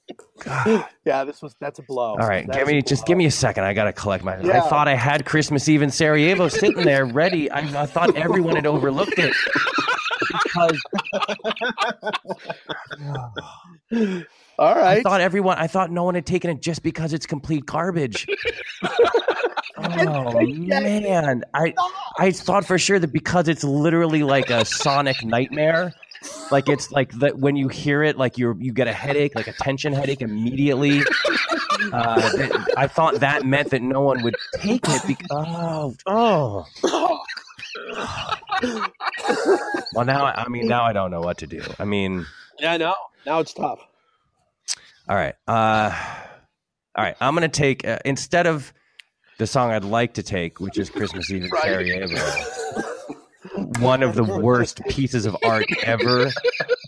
[0.44, 0.86] God.
[1.04, 2.10] yeah, this was that's a blow.
[2.12, 3.64] All right, That give me just give me a second.
[3.64, 4.36] I gotta collect my.
[4.38, 7.50] I thought I had Christmas Eve in Sarajevo sitting there ready.
[7.50, 9.34] I, I thought everyone had overlooked it
[10.44, 10.80] because
[14.60, 15.56] All I thought everyone.
[15.58, 18.26] I thought no one had taken it just because it's complete garbage.
[19.78, 21.72] oh man, I
[22.18, 25.94] I thought for sure that because it's literally like a sonic nightmare.
[26.50, 29.46] Like it's like that when you hear it, like you you get a headache, like
[29.46, 31.02] a tension headache immediately.
[31.94, 35.02] Uh, that- I thought that meant that no one would take it.
[35.06, 37.20] Because, oh, oh.
[39.94, 41.62] Well, now I I mean now I don't know what to do.
[41.78, 42.26] I mean,
[42.58, 42.94] Yeah, now
[43.24, 43.80] Now it's tough.
[45.10, 45.92] All right, uh,
[46.96, 47.16] all right.
[47.20, 48.72] I'm gonna take uh, instead of
[49.38, 51.62] the song I'd like to take, which is Christmas Eve in Right.
[51.64, 52.16] Sarajevo.
[53.80, 56.30] One of the worst pieces of art ever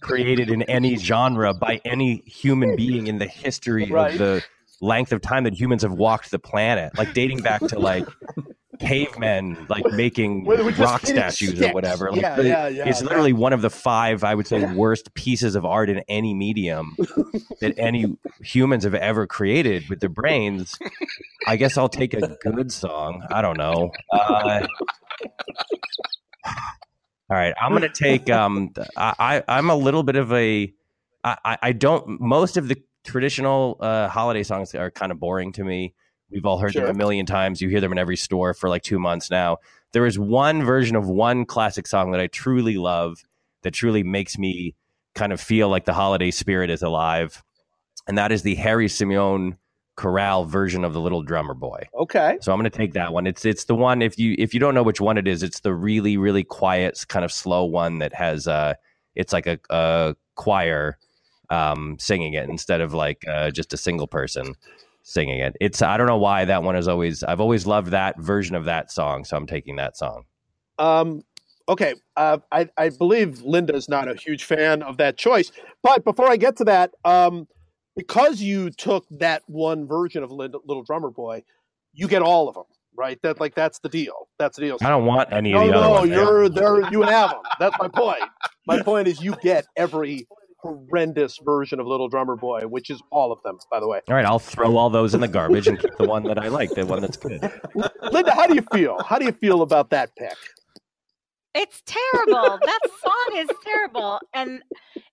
[0.02, 4.12] created in any genre by any human being in the history Right.
[4.12, 4.42] of the
[4.80, 8.06] length of time that humans have walked the planet, like dating back to like
[8.88, 12.10] cavemen, like making Where they were just rock statues or whatever.
[12.10, 15.54] Like, Yeah, yeah, yeah, it's literally one of the five, I would say, worst pieces
[15.54, 16.96] of art in any medium
[17.60, 20.76] that any humans have ever created with their brains.
[21.46, 23.24] I guess I'll take a good song.
[23.30, 23.90] I don't know.
[24.12, 24.66] Uh,
[26.44, 28.28] all right, I'm gonna take.
[28.30, 30.72] Um, I, I I'm a little bit of a.
[31.24, 32.20] I I- I don't.
[32.20, 35.94] Most of the traditional uh, holiday songs are kind of boring to me.
[36.32, 36.86] We've all heard Sure.
[36.86, 37.60] them a million times.
[37.60, 39.58] You hear them in every store for like two months now.
[39.92, 43.18] There is one version of one classic song that I truly love,
[43.62, 44.74] that truly makes me
[45.14, 47.42] kind of feel like the holiday spirit is alive,
[48.08, 49.58] and that is the Harry Simeone
[49.94, 51.86] chorale version of the Little Drummer Boy.
[51.94, 52.38] Okay.
[52.40, 53.26] So I'm going to take that one.
[53.26, 55.60] It's it's the one if you if you don't know which one it is, it's
[55.60, 58.72] the really really quiet kind of slow one that has uh
[59.14, 60.96] it's like a, a choir
[61.50, 64.54] um singing it instead of like uh, just a single person
[65.02, 65.54] singing it.
[65.60, 68.64] It's I don't know why that one is always I've always loved that version of
[68.64, 70.24] that song, so I'm taking that song.
[70.78, 71.22] Um,
[71.68, 71.94] okay.
[72.16, 75.52] Uh, I, I believe Linda is not a huge fan of that choice.
[75.82, 77.46] But before I get to that, um,
[77.96, 81.42] because you took that one version of Linda, Little Drummer Boy,
[81.92, 82.64] you get all of them,
[82.96, 83.20] right?
[83.22, 84.28] That like that's the deal.
[84.38, 84.78] That's the deal.
[84.82, 86.10] I don't want any no, of the other no, ones.
[86.10, 86.90] you're there.
[86.90, 87.42] You have them.
[87.58, 88.22] That's my point.
[88.66, 90.26] My point is you get every
[90.62, 94.00] horrendous version of Little Drummer Boy, which is all of them, by the way.
[94.08, 96.48] All right, I'll throw all those in the garbage and keep the one that I
[96.48, 97.40] like, the one that's good.
[98.12, 99.02] Linda, how do you feel?
[99.02, 100.36] How do you feel about that pick?
[101.54, 102.58] It's terrible.
[102.64, 104.20] that song is terrible.
[104.34, 104.62] And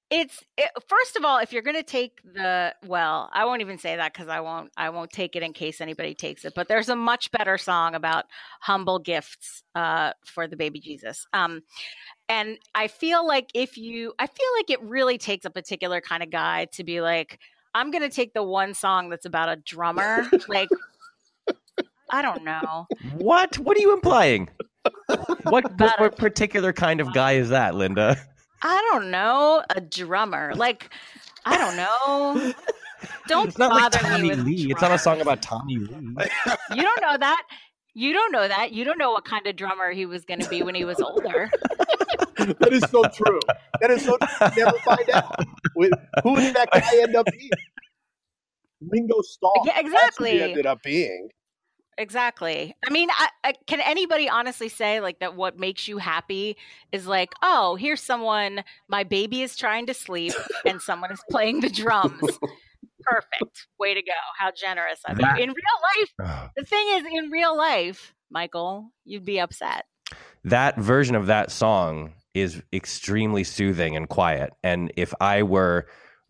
[0.09, 3.77] it's it, first of all, if you're going to take the well, I won't even
[3.77, 6.53] say that cuz I won't I won't take it in case anybody takes it.
[6.55, 8.25] But there's a much better song about
[8.61, 11.27] humble gifts uh for the baby Jesus.
[11.33, 11.61] Um
[12.27, 16.23] and I feel like if you I feel like it really takes a particular kind
[16.23, 17.39] of guy to be like
[17.75, 20.69] I'm going to take the one song that's about a drummer like
[22.11, 22.87] I don't know.
[23.17, 23.59] What?
[23.59, 24.49] What are you implying?
[25.43, 28.17] What, what, what particular kind of guy is that, Linda?
[28.61, 30.53] I don't know, a drummer.
[30.55, 30.89] Like,
[31.45, 32.53] I don't know.
[33.29, 34.71] Don't It's not like bother me Tommy with Lee.
[34.71, 35.87] It's not a song about Tommy Lee.
[36.75, 37.43] You don't know that.
[37.93, 38.73] You don't know that.
[38.73, 40.99] You don't know what kind of drummer he was going to be when he was
[40.99, 41.49] older.
[42.59, 43.39] That is so true.
[43.81, 44.47] That is so true.
[44.55, 45.43] You never find out.
[45.75, 47.49] Who did that guy end up being?
[48.81, 49.51] Ringo Starr.
[49.65, 50.31] Yeah, That's who exactly.
[50.31, 51.29] he ended up being.
[51.99, 52.73] Exactly.
[52.87, 55.35] I mean, I, I, can anybody honestly say like that?
[55.35, 56.55] What makes you happy
[56.93, 58.63] is like, oh, here's someone.
[58.87, 60.33] My baby is trying to sleep,
[60.65, 62.21] and someone is playing the drums.
[63.01, 63.67] Perfect.
[63.79, 64.13] Way to go.
[64.37, 65.27] How generous of you.
[65.43, 65.55] In real
[65.99, 66.49] life, Oh.
[66.55, 69.85] the thing is, in real life, Michael, you'd be upset.
[70.45, 74.53] that version of that song is extremely soothing and quiet.
[74.63, 75.87] And if I were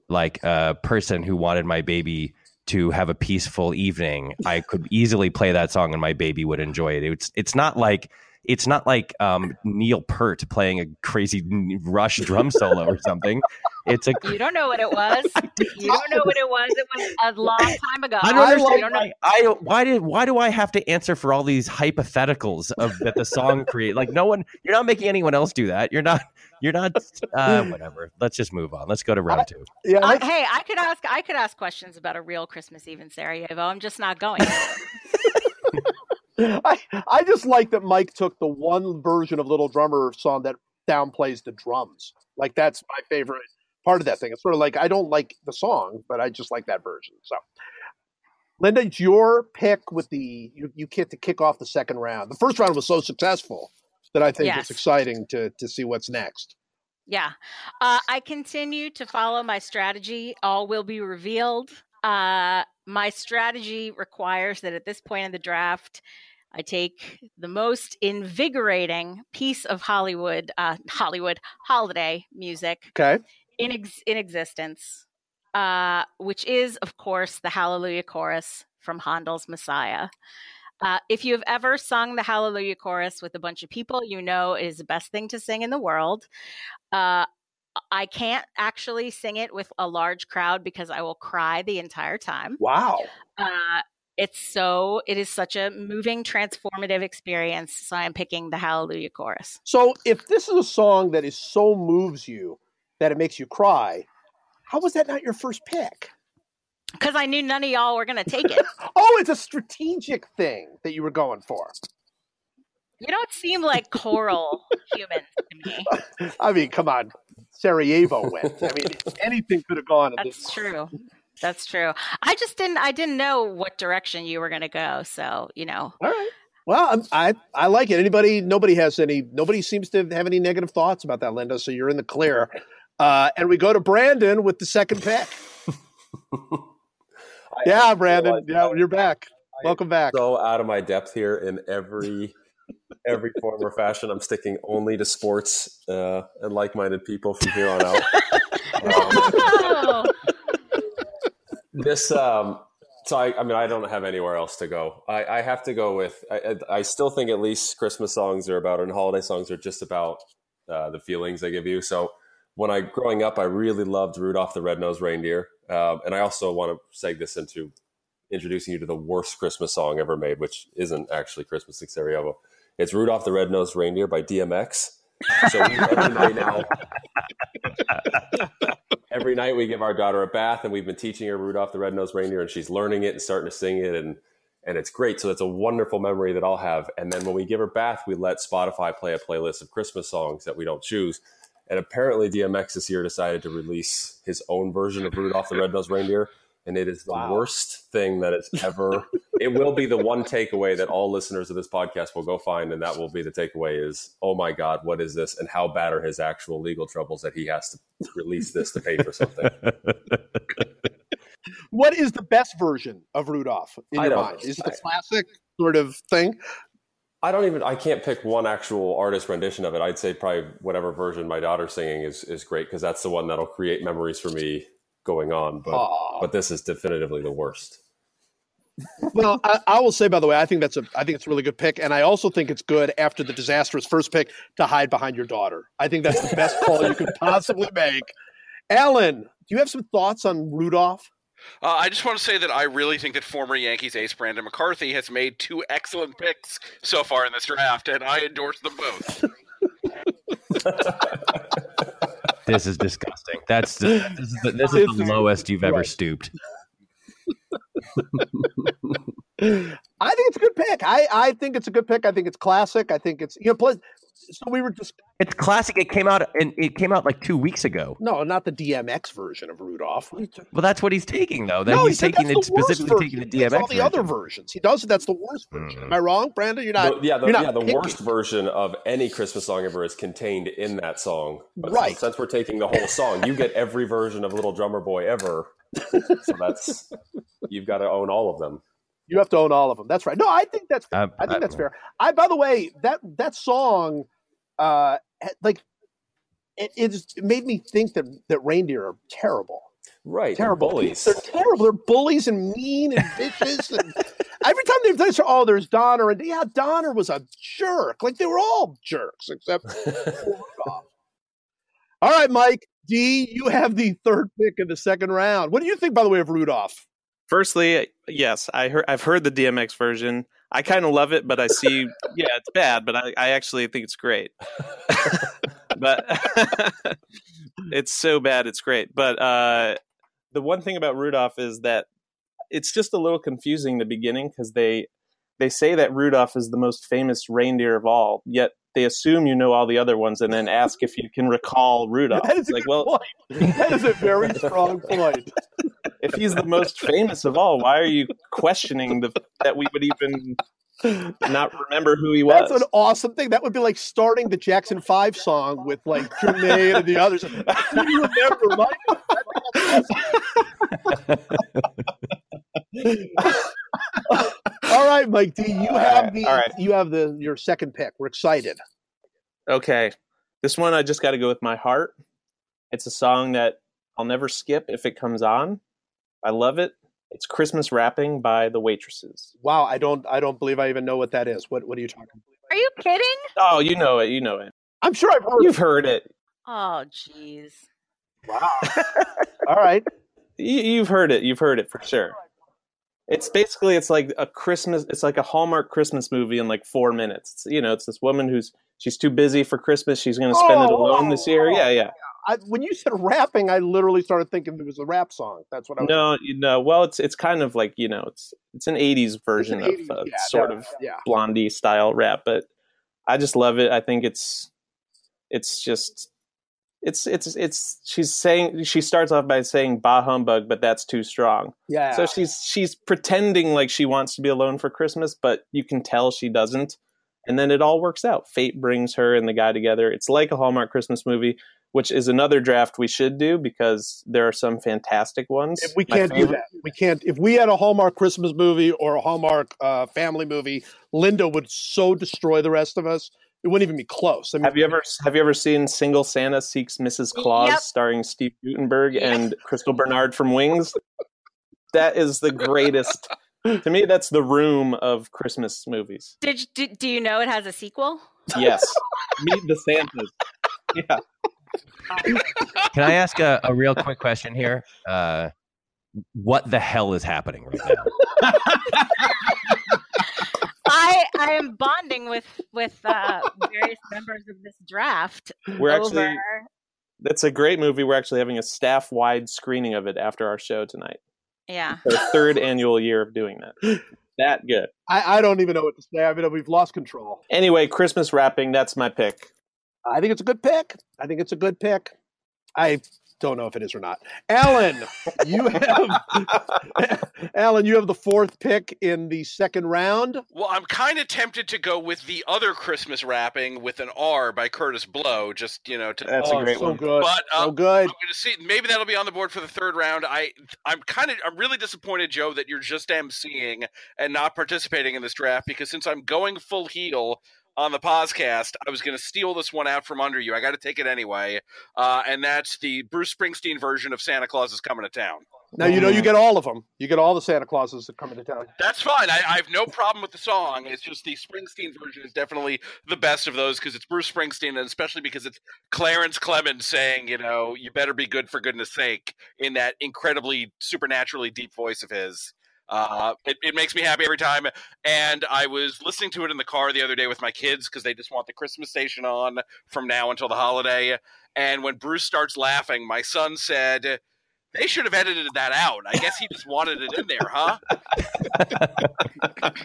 [0.07, 2.33] like a person who wanted my baby
[2.69, 6.59] to have a peaceful evening, I could easily play that song and my baby would
[6.59, 7.03] enjoy it.
[7.03, 8.11] It's it's not like
[8.49, 11.43] it's not like um, Neil Peart playing a crazy
[11.83, 13.41] Rush drum solo or something.
[13.85, 15.25] It's a You don't know what it was.
[15.77, 16.69] You don't know what it was.
[16.71, 18.17] It was a long time ago.
[18.21, 18.75] I don't understand.
[18.75, 21.43] You don't know- why, I why did why do I have to answer for all
[21.43, 23.95] these hypotheticals of that the song create?
[23.95, 25.91] Like no one, you're not making anyone else do that.
[25.91, 26.21] You're not.
[26.61, 26.93] You're not.
[27.33, 28.11] Uh, whatever.
[28.19, 28.87] Let's just move on.
[28.87, 29.63] Let's go to round two.
[29.85, 31.03] Yeah, Uh, hey, I could ask.
[31.09, 33.61] I could ask questions about a real Christmas Eve in Sarajevo.
[33.61, 34.41] I'm just not going.
[36.39, 40.55] I, I just like that Mike took the one version of Little Drummer song that
[40.89, 42.13] downplays the drums.
[42.37, 43.41] Like that's my favorite
[43.85, 44.31] part of that thing.
[44.31, 47.15] It's sort of like I don't like the song, but I just like that version.
[47.23, 47.35] So,
[48.59, 52.31] Linda, it's your pick with the you, you get to kick off the second round.
[52.31, 53.71] The first round was so successful
[54.13, 54.61] that I think Yes.
[54.61, 56.55] it's exciting to to see what's next.
[57.07, 57.31] Yeah.
[57.81, 60.35] Uh, I continue to follow my strategy.
[60.43, 61.71] All will be revealed.
[62.03, 66.01] Uh, my strategy requires that at this point in the draft,
[66.53, 73.23] I take the most invigorating piece of Hollywood, uh, Hollywood holiday music Okay.
[73.57, 75.05] in ex- in existence,
[75.53, 80.09] uh, which is, of course, the Hallelujah chorus from Handel's Messiah.
[80.81, 84.21] Uh, if you have ever sung the Hallelujah chorus with a bunch of people, you
[84.21, 86.25] know it is the best thing to sing in the world.
[86.91, 87.25] Uh,
[87.91, 92.17] I can't actually sing it with a large crowd because I will cry the entire
[92.17, 92.57] time.
[92.59, 93.05] Wow.
[93.37, 93.81] Uh,
[94.19, 97.73] it's so, it is such a moving, transformative experience.
[97.73, 99.61] So I'm picking the Hallelujah chorus.
[99.63, 102.59] So if this is a song that is so moves you
[102.99, 104.03] that it makes you cry,
[104.63, 106.09] how was that not your first pick?
[106.91, 108.65] Because I knew none of y'all were going to take it.
[108.95, 111.71] Oh, it's a strategic thing that you were going for.
[112.99, 115.69] You don't seem like choral humans to
[116.19, 116.31] me.
[116.41, 117.11] I mean, come on.
[117.51, 118.61] Sarajevo went.
[118.61, 118.87] I mean,
[119.21, 120.13] anything could have gone.
[120.17, 120.89] in this That's true.
[121.41, 121.93] That's true.
[122.21, 122.77] I just didn't.
[122.77, 125.03] I didn't know what direction you were going to go.
[125.03, 126.29] So you know, All right.
[126.65, 127.99] Well, I'm, I I like it.
[127.99, 128.41] Anybody?
[128.41, 129.23] Nobody has any.
[129.31, 131.57] Nobody seems to have any negative thoughts about that, Linda.
[131.59, 132.49] So you're in the clear.
[132.99, 135.27] Uh, and we go to Brandon with the second pick.
[137.65, 138.43] yeah, Brandon.
[138.47, 138.77] Yeah, that.
[138.77, 139.27] you're back.
[139.63, 140.13] Welcome back.
[140.15, 142.33] so out of my depth here in every
[143.07, 144.09] every form or fashion.
[144.11, 148.01] I'm sticking only to sports uh, and like-minded people from here on out.
[148.81, 150.05] Oh,
[151.73, 152.59] this um
[153.05, 155.03] so I, I mean i don't have anywhere else to go.
[155.07, 158.57] I, I have to go with I, I still think at least christmas songs are
[158.57, 160.17] about and holiday songs are just about
[160.67, 161.81] uh, the feelings they give you.
[161.81, 162.11] So
[162.59, 166.51] when i growing up i really loved rudolph the red-nosed reindeer um, and i also
[166.51, 167.71] want to seg this into
[168.31, 172.37] introducing you to the worst christmas song ever made which isn't actually christmas in Sarajevo.
[172.77, 174.89] it's rudolph the red-nosed reindeer by dmx
[175.49, 176.63] so we, every night now
[179.11, 181.79] every night we give our daughter a bath and we've been teaching her Rudolph the
[181.79, 184.17] Red-Nosed Reindeer and she's learning it and starting to sing it and
[184.65, 185.21] and it's great.
[185.21, 186.89] So it's a wonderful memory that I'll have.
[186.97, 190.09] And then when we give her bath, we let Spotify play a playlist of Christmas
[190.09, 191.21] songs that we don't choose.
[191.69, 195.89] And apparently DMX this year decided to release his own version of Rudolph the Red-Nosed
[195.89, 196.29] Reindeer.
[196.65, 197.33] And it is the Wow.
[197.33, 199.05] worst thing that has ever.
[199.39, 202.71] it will be the one takeaway that all listeners of this podcast will go find,
[202.73, 205.67] and that will be the takeaway: is oh my god, what is this, and how
[205.67, 207.79] bad are his actual legal troubles that he has to
[208.15, 209.49] release this to pay for something?
[211.71, 214.39] What is the best version of Rudolph in I your mind?
[214.43, 215.27] Is it the classic
[215.59, 216.37] sort of thing?
[217.21, 217.63] I don't even.
[217.63, 219.81] I can't pick one actual artist rendition of it.
[219.81, 223.27] I'd say probably whatever version my daughter's singing is is great because that's the one
[223.27, 224.65] that'll create memories for me
[225.09, 225.59] going on.
[225.61, 226.21] But Aw.
[226.21, 227.79] but this is definitively the worst.
[229.13, 231.25] well, I, I will say, by the way, I think that's a, I think it's
[231.25, 234.29] a really good pick, and I also think it's good after the disastrous first pick
[234.57, 235.65] to hide behind your daughter.
[235.79, 238.03] I think that's the best call you could possibly make.
[238.69, 241.09] Alan, do you have some thoughts on Rudolph?
[241.63, 244.43] Uh, I just want to say that I really think that former Yankees ace Brandon
[244.43, 248.77] McCarthy has made two excellent picks so far in this draft, and I endorse them
[248.77, 249.25] both.
[252.49, 253.41] This is disgusting.
[253.47, 256.31] That's this is the, this is the lowest you've ever stooped.
[259.41, 260.81] I think it's a good pick.
[260.83, 262.05] I, I think it's a good pick.
[262.05, 262.91] I think it's classic.
[262.91, 263.55] I think it's you know.
[263.55, 263.77] Plus,
[264.31, 265.77] so we were just It's classic.
[265.77, 267.95] It came out and it came out like two weeks ago.
[267.99, 270.11] no, not the DMX version of Rudolph.
[270.11, 271.63] What are you talking- Well, that's what he's taking though.
[271.63, 273.19] That no, he he's taking that's it the worst specifically version.
[273.21, 273.85] taking the That's DMX all the version.
[273.85, 274.51] other versions.
[274.51, 274.87] He does it.
[274.87, 275.79] That's the worst version.
[275.79, 275.85] Mhm.
[275.85, 276.63] Am I wrong, Brandon?
[276.63, 277.01] You're not.
[277.01, 277.75] The- yeah, the, you're not yeah, the picking.
[277.75, 281.41] worst version of any Christmas song ever is contained in that song.
[281.57, 281.97] But Right.
[281.97, 285.47] Since we're taking the whole song, you get every version of Little Drummer Boy ever.
[286.23, 286.91] So that's
[287.49, 288.61] you've got to own all of them.
[289.09, 289.87] You have to own all of them.
[289.87, 290.17] That's right.
[290.17, 290.87] No, I think that's.
[290.91, 291.71] Uh, I think uh, that's fair.
[291.99, 294.03] I, by the way, that that song,
[294.57, 294.97] uh,
[295.41, 295.61] like,
[296.57, 299.61] it, it just made me think that that reindeer are terrible.
[300.05, 300.37] Right.
[300.37, 300.69] they're Terrible.
[300.69, 301.03] bullies.
[301.03, 301.63] They're terrible.
[301.63, 303.71] They're bullies and mean and vicious.
[303.71, 303.93] And
[304.45, 306.09] every time they've done this, oh, there's Donner.
[306.09, 307.21] And yeah, Donner was a
[307.57, 308.01] jerk.
[308.01, 310.85] Like they were all jerks except Rudolph.
[312.01, 315.51] All right, Mike D, you have the third pick in the second round.
[315.51, 316.85] What do you think, by the way, of Rudolph?
[317.27, 320.25] Firstly, yes, I heard I've heard the DMX version.
[320.51, 323.67] I kind of love it, but I see, yeah, it's bad, but I, I actually
[323.67, 324.31] think it's great.
[325.77, 326.05] but
[327.71, 328.93] it's so bad, it's great.
[328.95, 329.75] But uh,
[330.33, 331.85] the one thing about Rudolph is that
[332.49, 334.87] it's just a little confusing in the beginning because they
[335.37, 339.35] they say that Rudolph is the most famous reindeer of all, yet they assume you
[339.35, 342.23] know all the other ones and then ask if you can recall Rudolph.
[342.23, 343.55] That is a like, well, point.
[343.57, 345.31] That is a very strong point.
[346.01, 349.11] If he's the most famous of all, why are you questioning the
[349.43, 350.35] that we would even
[351.29, 352.49] not remember who he was?
[352.49, 353.29] That's an awesome thing.
[353.29, 357.21] That would be like starting the Jackson Five song with like Jermaine and the others.
[357.21, 357.29] Do
[357.89, 358.77] you remember, Mike?
[364.63, 365.51] All right, Mike D.
[365.51, 366.51] You All have right, the right.
[366.57, 367.93] you have the your second pick.
[367.99, 368.57] We're excited.
[369.49, 369.91] okay,
[370.41, 371.93] this one I just got to go with my heart.
[372.71, 373.55] It's a song that
[373.97, 375.59] I'll never skip if it comes on.
[376.23, 376.73] I love it.
[377.11, 379.35] It's Christmas wrapping by the Waitresses.
[379.41, 381.45] Wow, I don't I don't believe I even know what that is.
[381.49, 382.51] What what are you talking about?
[382.51, 383.17] Are you kidding?
[383.37, 384.09] Oh, you know it.
[384.09, 384.53] You know it.
[384.81, 385.59] I'm sure I've heard You've it.
[385.61, 386.15] heard it.
[386.47, 387.51] Oh, jeez.
[388.27, 388.49] Wow.
[389.47, 389.83] All right.
[390.37, 391.23] You, you've heard it.
[391.23, 392.11] You've heard it for sure.
[393.07, 394.85] It's basically it's like a Christmas.
[394.89, 397.33] It's like a Hallmark Christmas movie in like four minutes.
[397.33, 399.99] It's, you know, it's this woman who's she's too busy for Christmas.
[399.99, 401.49] She's going to spend it Oh, alone this year.
[401.49, 401.89] oh, Yeah, yeah.
[402.27, 405.43] I, when you said rapping, I literally started thinking it was a rap song.
[405.51, 405.89] That's what I was.
[405.89, 409.23] No, you know, well, it's it's kind of like you know, it's it's an '80s
[409.25, 410.97] version an of 80s uh, yeah, sort of yeah.
[411.05, 412.45] Blondie style rap, but
[413.07, 413.71] I just love it.
[413.71, 414.51] I think it's
[415.29, 416.09] it's just
[416.81, 421.03] it's it's it's she's saying she starts off by saying bah humbug, but that's too
[421.03, 421.53] strong.
[421.67, 421.95] Yeah.
[421.95, 425.83] So she's she's pretending like she wants to be alone for Christmas, but you can
[425.83, 426.77] tell she doesn't.
[427.27, 428.29] And then it all works out.
[428.29, 429.91] Fate brings her and the guy together.
[429.91, 431.37] It's like a Hallmark Christmas movie,
[431.71, 435.61] which is another draft we should do because there are some fantastic ones.
[435.61, 436.45] If we can't do that.
[436.63, 437.03] We can't.
[437.05, 441.49] If we had a Hallmark Christmas movie or a Hallmark uh, family movie, Linda would
[441.49, 443.11] so destroy the rest of us.
[443.43, 444.33] It wouldn't even be close.
[444.33, 447.13] I mean, Have you ever have you ever seen Single Santa Seeks Mrs.
[447.13, 447.59] Claus Yep.
[447.59, 449.03] starring Steve Guttenberg Yep.
[449.03, 450.73] and Crystal Bernard from Wings?
[451.73, 453.07] That is the greatest.
[453.45, 456.17] to me, that's the room of Christmas movies.
[456.19, 458.01] Did you, do, do you know it has a sequel?
[458.37, 458.65] Yes,
[459.23, 460.11] Meet the Santas.
[460.75, 460.97] Yeah,
[462.73, 464.63] Can I ask a, a real quick question here?
[464.87, 465.29] Uh,
[466.13, 468.31] what the hell is happening right now?
[470.67, 473.21] I I am bonding with with uh,
[473.51, 475.31] various members of this draft.
[475.57, 476.17] we're over, actually.
[477.01, 477.83] That's a great movie.
[477.83, 480.97] We're actually having a staff wide screening of it after our show tonight.
[481.47, 481.77] yeah.
[481.85, 483.81] Our third annual year of doing that.
[484.17, 484.67] That good.
[484.89, 486.03] I, I don't even know what to say.
[486.03, 487.21] I mean, we've lost control.
[487.31, 488.51] Anyway, Christmas wrapping.
[488.51, 489.27] That's my pick.
[489.89, 490.75] I think it's a good pick.
[490.99, 491.91] I think it's a good pick.
[492.55, 492.81] I
[493.19, 493.99] don't know if it is or not.
[494.29, 494.83] Alan,
[495.25, 495.89] you have
[497.35, 500.17] Alan, you have the fourth pick in the second round.
[500.31, 504.31] Well, I'm kind of tempted to go with the other Christmas wrapping with an R
[504.31, 506.05] by Kurtis Blow, just you know to.
[506.05, 506.77] That's oh, a great so one.
[506.77, 507.01] good.
[507.01, 507.81] But uh, so good.
[507.81, 508.35] I'm going to see.
[508.41, 510.05] Maybe that'll be on the board for the third round.
[510.07, 510.31] I,
[510.65, 513.65] I'm kind of, I'm really disappointed, Joe, that you're just emceeing
[513.97, 517.21] and not participating in this draft because since I'm going full heel
[517.59, 520.33] on the podcast, I was going to steal this one out from under you.
[520.33, 521.41] I got to take it anyway,
[521.75, 525.19] uh, and that's the Bruce Springsteen version of Santa Claus is coming to town.
[525.57, 526.63] Now you know you get all of them.
[526.77, 528.45] You get all the Santa Clauses that come into town.
[528.59, 529.09] That's fine.
[529.09, 530.67] I, I have no problem with the song.
[530.67, 534.49] It's just the Springsteen version is definitely the best of those because it's Bruce Springsteen,
[534.49, 535.39] and especially because it's
[535.71, 540.53] Clarence Clemons saying, you know, you better be good for goodness sake in that incredibly
[540.59, 542.33] supernaturally deep voice of his.
[542.69, 544.45] Uh, it, it makes me happy every time.
[544.85, 547.67] And I was listening to it in the car the other day with my kids
[547.67, 550.97] because they just want the Christmas station on from now until the holiday.
[551.35, 553.99] And when Bruce starts laughing, my son said,
[554.53, 555.83] they should have edited that out.
[555.87, 557.59] I guess he just wanted it in there, huh?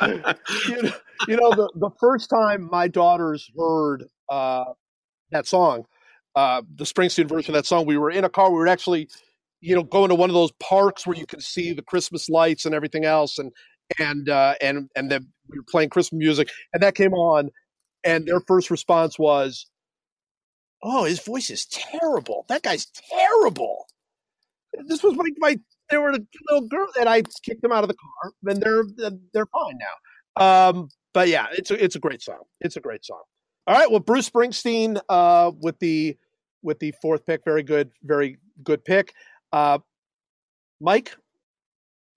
[0.69, 0.93] you know,
[1.29, 4.65] you know the, the first time my daughters heard uh,
[5.31, 5.85] that song,
[6.37, 8.51] uh, the Springsteen version of that song, we were in a car.
[8.51, 9.09] We were actually,
[9.65, 12.67] you know, going to one of those parks where you can see the Christmas lights
[12.67, 13.51] and everything else, and
[13.99, 17.49] and uh, and and then were playing Christmas music, and that came on,
[18.05, 19.67] and their first response was,
[20.83, 22.45] "Oh, his voice is terrible.
[22.49, 23.87] That guy's terrible."
[24.87, 25.59] This was my my.
[25.91, 26.19] They were a
[26.51, 28.33] little girl, and I kicked them out of the car.
[28.47, 28.85] And they're
[29.33, 30.69] they're fine now.
[30.69, 32.43] Um, but yeah, it's a it's a great song.
[32.61, 33.23] It's a great song.
[33.67, 36.19] All right, well, Bruce Springsteen uh, with the
[36.63, 39.15] with the fourth pick, very good, very good pick.
[39.55, 39.79] Uh,
[40.81, 41.15] Mike,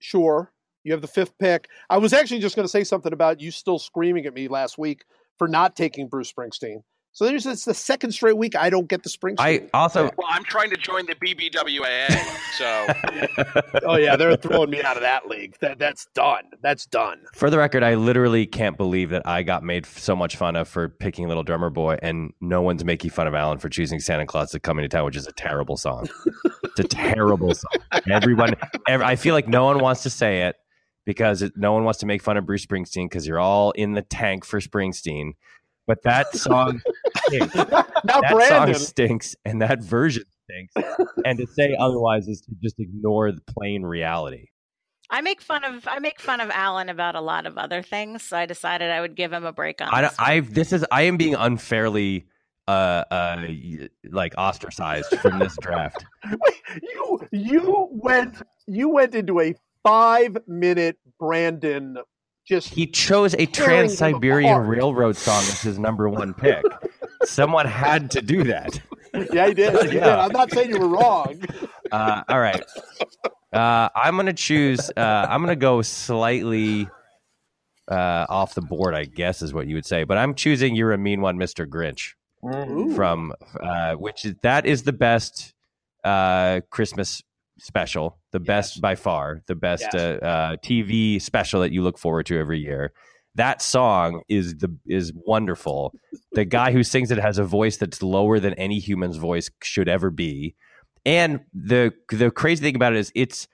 [0.02, 0.48] Schur,
[0.82, 1.68] you have the fifth pick.
[1.88, 4.76] I was actually just going to say something about you still screaming at me last
[4.76, 5.04] week
[5.36, 6.82] for not taking Bruce Springsteen.
[7.12, 9.36] So there's it's the second straight week I don't get the Springsteen.
[9.38, 12.10] I also Well, I'm trying to join the BBWAA,
[12.56, 15.56] so oh yeah, they're throwing me out of that league.
[15.60, 16.44] That that's done.
[16.62, 17.22] That's done.
[17.34, 20.68] For the record, I literally can't believe that I got made so much fun of
[20.68, 24.26] for picking Little Drummer Boy, and no one's making fun of Alan for choosing Santa
[24.26, 26.08] Claus to Come Into Town, which is a terrible song.
[26.78, 28.02] it's a terrible song.
[28.10, 28.54] Everyone,
[28.86, 30.56] ev I feel like no one wants to say it
[31.06, 33.92] because it, no one wants to make fun of Bruce Springsteen because you're all in
[33.92, 35.32] the tank for Springsteen.
[35.86, 36.80] But that song,
[37.26, 37.54] stinks.
[38.04, 40.74] Now that Brandon, song stinks, and that version stinks.
[41.24, 44.46] and to say otherwise is to just ignore the plain reality.
[45.10, 48.22] I make fun of I make fun of Alan about a lot of other things,
[48.22, 49.88] so I decided I would give him a break on.
[49.90, 52.26] I this I this is I am being unfairly
[52.68, 53.46] uh uh
[54.10, 56.04] like ostracized from this draft.
[56.30, 61.96] Wait, you you went you went into a five minute Brandon
[62.46, 64.66] just He chose a Trans Siberian.
[64.66, 66.64] Railroad song as his number one pick.
[67.24, 68.80] Someone had to do that.
[69.32, 69.74] yeah he did.
[69.82, 69.92] He did.
[69.94, 70.18] Yeah.
[70.18, 71.40] I'm not saying you were wrong.
[71.90, 72.62] Uh, all right,
[73.52, 74.90] uh, I'm gonna choose.
[74.94, 76.88] Uh, I'm gonna go slightly
[77.90, 80.04] uh, off the board, I guess is what you would say.
[80.04, 81.66] But I'm choosing "You're a Mean One, Mr.
[81.66, 82.12] Grinch."
[82.44, 82.94] Ooh.
[82.94, 85.54] from uh, which is that is the best
[86.04, 87.22] uh, Christmas
[87.58, 89.94] special, the best by far, the best Yes.
[89.94, 92.92] uh, uh, TV special that you look forward to every year.
[93.34, 95.94] That song is the is wonderful.
[96.32, 99.88] The guy who sings it has a voice that's lower than any human's voice should
[99.88, 100.54] ever be,
[101.04, 103.46] and the the crazy thing about it is it's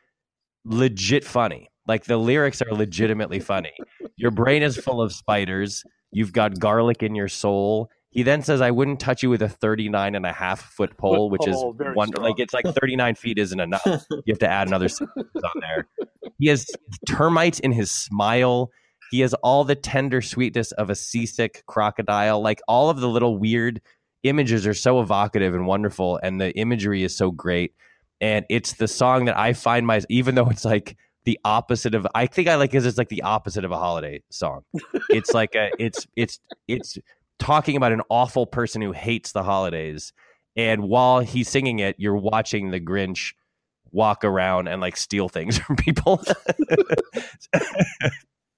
[0.64, 1.70] legit funny.
[1.86, 3.72] Like the lyrics are legitimately funny.
[4.16, 5.84] Your brain is full of spiders.
[6.12, 7.90] You've got garlic in your soul.
[8.14, 11.30] He then says, I wouldn't touch you with a 39 and a half foot pole,
[11.30, 12.24] which is pole, very one, strong.
[12.24, 13.84] like it's like 39 feet isn't enough.
[13.84, 14.86] You have to add another
[15.16, 15.88] on there.
[16.38, 16.70] He has
[17.08, 18.70] termites in his smile.
[19.10, 22.40] He has all the tender sweetness of a seasick crocodile.
[22.40, 23.80] Like all of the little weird
[24.22, 27.74] images are so evocative and wonderful, and the imagery is so great.
[28.20, 32.06] And it's the song that I find my, even though it's like the opposite of,
[32.14, 34.62] I think I like because it's like the opposite of a holiday song.
[35.10, 36.38] It's like a, it's, it's,
[36.68, 36.96] it's
[37.38, 40.12] talking about an awful person who hates the holidays.
[40.56, 43.32] And while he's singing it, you're watching the Grinch
[43.90, 46.22] walk around and like steal things from people.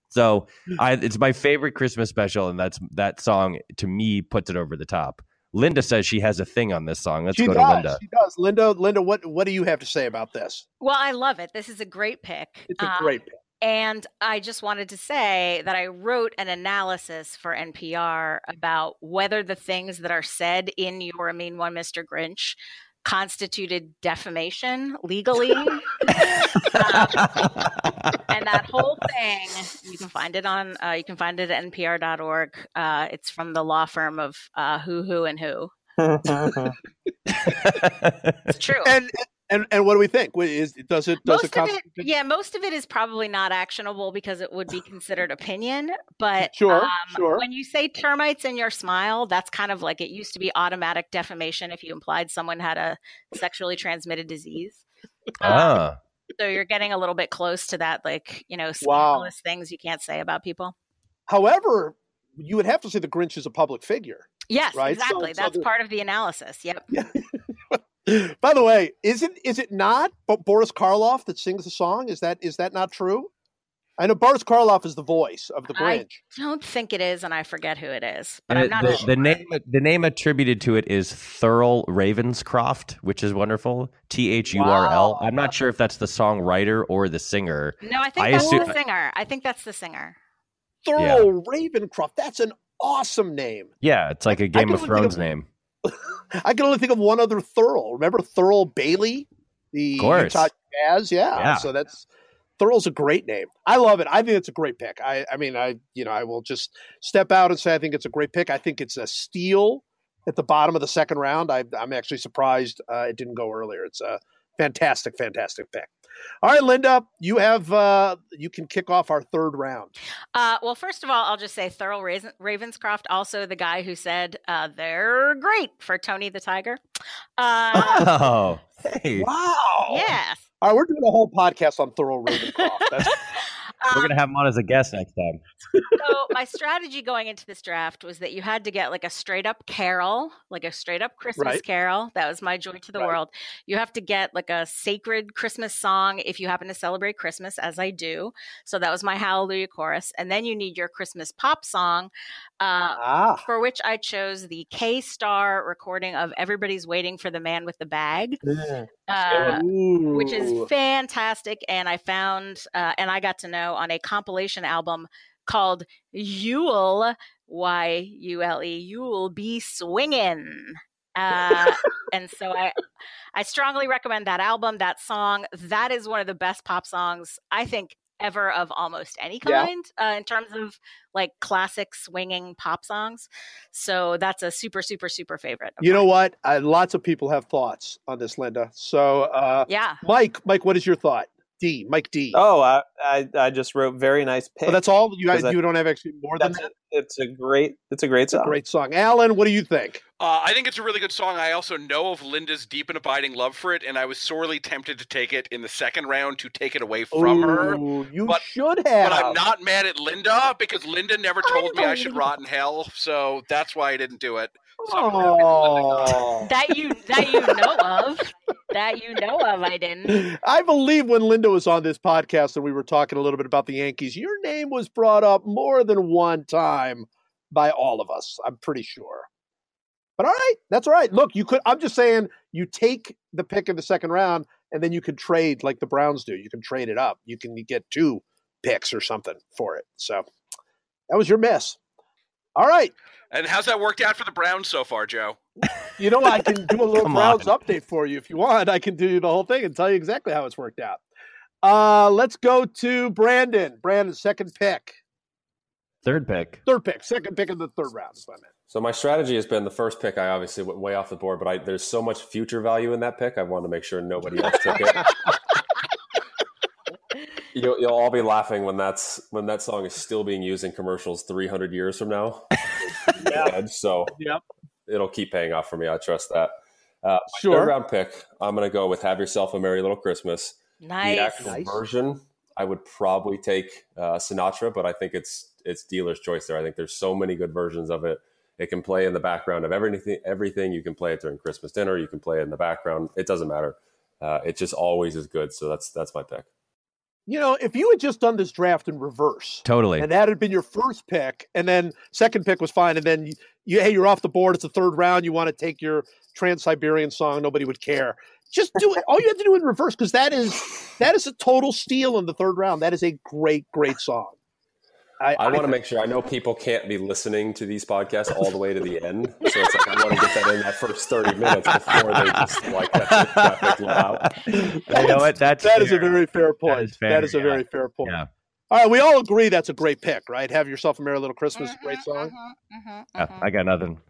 [0.09, 0.47] so
[0.79, 4.77] I, it's my favorite Christmas special, and that's that song to me puts it over
[4.77, 5.22] the top.
[5.53, 7.24] Linda says she has a thing on this song.
[7.24, 7.62] Let's she go does.
[7.66, 7.99] to Linda.
[8.03, 8.35] She does.
[8.37, 10.66] Linda, Linda, what what do you have to say about this?
[10.81, 11.51] Well, I love it.
[11.55, 12.49] This is a great pick.
[12.68, 13.35] It's a Um, great pick.
[13.67, 19.43] And I just wanted to say that I wrote an analysis for NPR about whether
[19.43, 22.05] the things that are said in You're a Mean One, Mr.
[22.05, 22.55] Grinch
[23.05, 25.51] constituted defamation legally.
[25.53, 27.09] Um,
[28.29, 29.49] and that whole thing,
[29.91, 32.51] you can find it on, uh, you can find it at npr.org.
[32.77, 35.71] Uh, it's from the law firm of uh, Who, Who, and Who.
[38.47, 38.83] It's true.
[38.87, 39.11] And
[39.51, 40.36] and and what do we think?
[40.36, 41.92] What Is does it does most it of constitute?
[41.97, 45.90] it, yeah, most of it is probably not actionable because it would be considered opinion.
[46.18, 47.38] But Sure, um, sure.
[47.38, 50.51] when you say termites in your smile, that's kind of like it used to be
[50.55, 52.99] automatic defamation if you implied someone had a
[53.34, 54.84] sexually transmitted disease.
[55.40, 55.97] Um, ah,
[56.40, 59.12] so you're getting a little bit close to that, like you know, Wow.
[59.14, 60.76] scandalous things you can't say about people.
[61.26, 61.97] However,
[62.36, 64.26] you would have to say the Grinch is a public figure.
[64.49, 65.34] Yes, Right, exactly.
[65.34, 66.64] so that's the- part of the analysis.
[66.64, 66.88] Yep.
[68.40, 72.09] By the way, is it is it not Bo- Boris Karloff that sings the song?
[72.09, 73.26] Is that is that not true?
[73.98, 77.32] I know Boris Karloff is the voice of the I don't think it is, and
[77.32, 79.07] I forget who it is, but and I'm not the, sure.
[79.07, 83.90] the name the name attributed to it is Thurl Ravenscroft, which is wonderful.
[84.11, 85.12] T H U R L.
[85.12, 85.18] Wow.
[85.26, 87.74] I'm not sure if that's the songwriter or the singer.
[87.82, 89.11] No, I think I that's assume- the singer.
[89.14, 90.16] I think that's the singer.
[90.86, 92.11] Thurl Ravenscroft.
[92.16, 93.68] That's an awesome name.
[93.80, 95.46] Yeah, it's like a Game can of only Thrones of- name.
[96.45, 97.93] I can only think of one other Thurl.
[97.93, 99.28] Remember Thurl Bailey,
[99.72, 100.49] the Utah
[100.89, 101.12] Jazz?
[101.12, 101.39] Yeah.
[101.39, 101.57] Yeah.
[101.57, 102.07] So that's
[102.59, 103.47] Thurl's a great name.
[103.66, 104.07] I love it.
[104.11, 104.99] I think it's a great pick.
[105.05, 107.95] I, I mean, I you know, I will just step out and say I think
[107.95, 108.51] it's a great pick.
[108.51, 109.84] I think it's a steal
[110.26, 111.51] at the bottom of the second round.
[111.51, 113.84] I, I'm actually surprised uh, it didn't go earlier.
[113.84, 114.18] It's a
[114.59, 115.88] fantastic, fantastic pick.
[116.42, 119.90] All right, Linda, you have uh, you can kick off our third round.
[120.34, 123.94] Uh, well, first of all, I'll just say Thurl Raven- Ravenscroft, also the guy who
[123.94, 126.78] said uh, they're great for Tony the Tiger.
[127.36, 128.61] Uh, Oh,
[129.02, 129.22] hey.
[129.26, 129.88] Wow.
[129.92, 130.38] yes.
[130.62, 133.07] All right, we're doing a whole podcast on Thurl Ravenscroft.
[133.83, 135.41] That's We're gonna have him on as a guest next time.
[135.74, 139.11] so my strategy going into this draft was that you had to get like a
[139.11, 141.62] straight up carol, like a straight up Christmas Right.
[141.64, 142.11] carol.
[142.14, 143.07] That was my joy to the Right.
[143.07, 143.29] world.
[143.66, 147.59] You have to get like a sacred Christmas song if you happen to celebrate Christmas,
[147.59, 148.33] as I do.
[148.64, 152.11] So that was my Hallelujah chorus, and then you need your Christmas pop song.
[152.59, 153.43] Uh, Ah.
[153.45, 157.77] for which I chose the Kay Starr recording of Everybody's Waiting for the Man with
[157.77, 158.39] the Bag,
[159.09, 161.61] uh, which is fantastic.
[161.68, 165.07] And I found, uh, and I got to know on a compilation album
[165.47, 167.14] called Yule,
[167.49, 170.75] Y U L E, You'll Be Swingin'.
[171.14, 171.73] Uh,
[172.12, 172.73] and so I,
[173.35, 175.47] I strongly recommend that album, that song.
[175.53, 179.67] That is one of the best pop songs I think ever of almost any Yeah.
[179.67, 180.79] kind uh, in terms of
[181.14, 183.29] like classic swinging pop songs.
[183.73, 185.75] So that's a super, super, super favorite.
[185.83, 186.37] You know what?
[186.43, 188.71] Uh, lots of people have thoughts on this, Linda.
[188.73, 189.97] So, uh, Yeah.
[190.03, 191.29] Mike, Mike, what is your thought?
[191.61, 192.32] D, Mike D.
[192.36, 194.68] Oh, I, I I just wrote very nice pick.
[194.68, 195.38] Oh, that's all you guys.
[195.38, 196.64] Because I- You don't have actually more than that.
[196.64, 196.72] it.
[196.92, 197.74] It's a great.
[197.90, 198.46] It's a great It's a song.
[198.46, 198.94] great song.
[198.94, 200.02] Alan, what do you think?
[200.18, 201.36] Uh, I think it's a really good song.
[201.36, 204.59] I also know of Linda's deep and abiding love for it, and I was sorely
[204.61, 207.74] tempted to take it in the second round to take it away from her.
[208.12, 209.11] You but- should have.
[209.11, 212.44] But I'm not mad at Linda because Linda never told me I should rot in
[212.46, 214.50] hell, so that's why I didn't do it.
[214.85, 216.16] So I'm happy that Linda got it.
[216.16, 216.47] Oh.
[216.51, 218.33] That you that you know of.
[218.72, 220.39] That you know of, I didn't.
[220.45, 223.47] I believe when Linda was on this podcast and we were talking a little bit
[223.47, 227.07] about the Yankees, your name was brought up more than one time
[227.51, 228.39] by all of us.
[228.45, 229.22] I'm pretty sure.
[230.16, 231.12] But all right, that's all right.
[231.12, 231.61] Look, you could.
[231.66, 235.16] I'm just saying, you take the pick in the second round, and then you can
[235.16, 236.35] trade like the Browns do.
[236.35, 237.18] You can trade it up.
[237.24, 238.22] You can get two
[238.62, 239.85] picks or something for it.
[239.97, 240.24] So
[241.09, 241.77] that was your miss.
[242.55, 242.93] All right.
[243.33, 245.37] And how's that worked out for the Browns so far, Joe?
[245.99, 247.59] You know, I can do a little Browns on.
[247.59, 248.68] update for you if you want.
[248.68, 250.99] I can do the whole thing and tell you exactly how it's worked out.
[251.62, 253.79] Uh, let's go to Brandon.
[253.83, 254.93] Brandon, second pick,
[256.05, 256.61] Third pick.
[256.66, 258.16] third pick, second pick in the third round.
[258.16, 258.53] Is what I meant.
[258.68, 260.18] So my strategy has been the first pick.
[260.18, 263.01] I obviously went way off the board, but I, there's so much future value in
[263.01, 263.39] that pick.
[263.39, 265.07] I wanted to make sure nobody else took it.
[267.55, 270.72] You'll, you'll all be laughing when that's when that song is still being used in
[270.72, 272.43] commercials 300 years from now.
[273.30, 273.66] Yeah.
[273.66, 274.42] So Yep.
[274.88, 275.88] it'll keep paying off for me.
[275.88, 276.50] I trust that.
[277.02, 277.59] Uh, Sure.
[277.59, 278.24] Third round pick.
[278.40, 281.16] I'm going to go with "Have Yourself a Merry Little Christmas." Nice.
[281.16, 281.64] The actual Nice.
[281.64, 282.20] version,
[282.57, 286.57] I would probably take uh, Sinatra, but I think it's it's dealer's choice there.
[286.59, 288.18] I think there's so many good versions of it.
[288.59, 290.18] It can play in the background of everything.
[290.24, 291.96] Everything you can play it during Christmas dinner.
[291.98, 293.11] You can play it in the background.
[293.16, 293.76] It doesn't matter.
[294.20, 295.52] Uh, it just always is good.
[295.52, 296.44] So that's that's my pick.
[297.27, 300.01] You know, if you had just done this draft in reverse, Totally.
[300.01, 303.27] and that had been your first pick, and then second pick was fine, and then
[303.27, 303.33] you,
[303.64, 304.55] you hey, you're off the board.
[304.55, 305.24] It's the third round.
[305.24, 306.05] You want to take your
[306.35, 307.43] Trans Siberian song.
[307.43, 308.16] Nobody would care.
[308.53, 309.03] Just do it.
[309.09, 310.55] All you have to do in reverse because that is
[311.01, 312.81] that is a total steal in the third round.
[312.81, 314.29] That is a great, great song.
[315.21, 316.01] I want to make sure.
[316.01, 319.33] I know people can't be listening to these podcasts all the way to the end,
[319.47, 322.31] so it's like I want to get that in that first 30 minutes before they
[322.33, 324.47] just like let the traffic out.
[324.47, 325.37] you know what?
[325.37, 326.83] That's That is a very fair point.
[326.91, 327.45] is fair, that is a yeah.
[327.45, 328.11] very fair point.
[328.12, 328.27] Yeah.
[328.71, 330.51] All right, we all agree that's a great pick, right?
[330.51, 332.31] Have yourself a merry little Christmas, Mhm, great song.
[332.31, 333.43] mhm, mhm, Yeah, mhm.
[333.43, 334.01] I got nothing.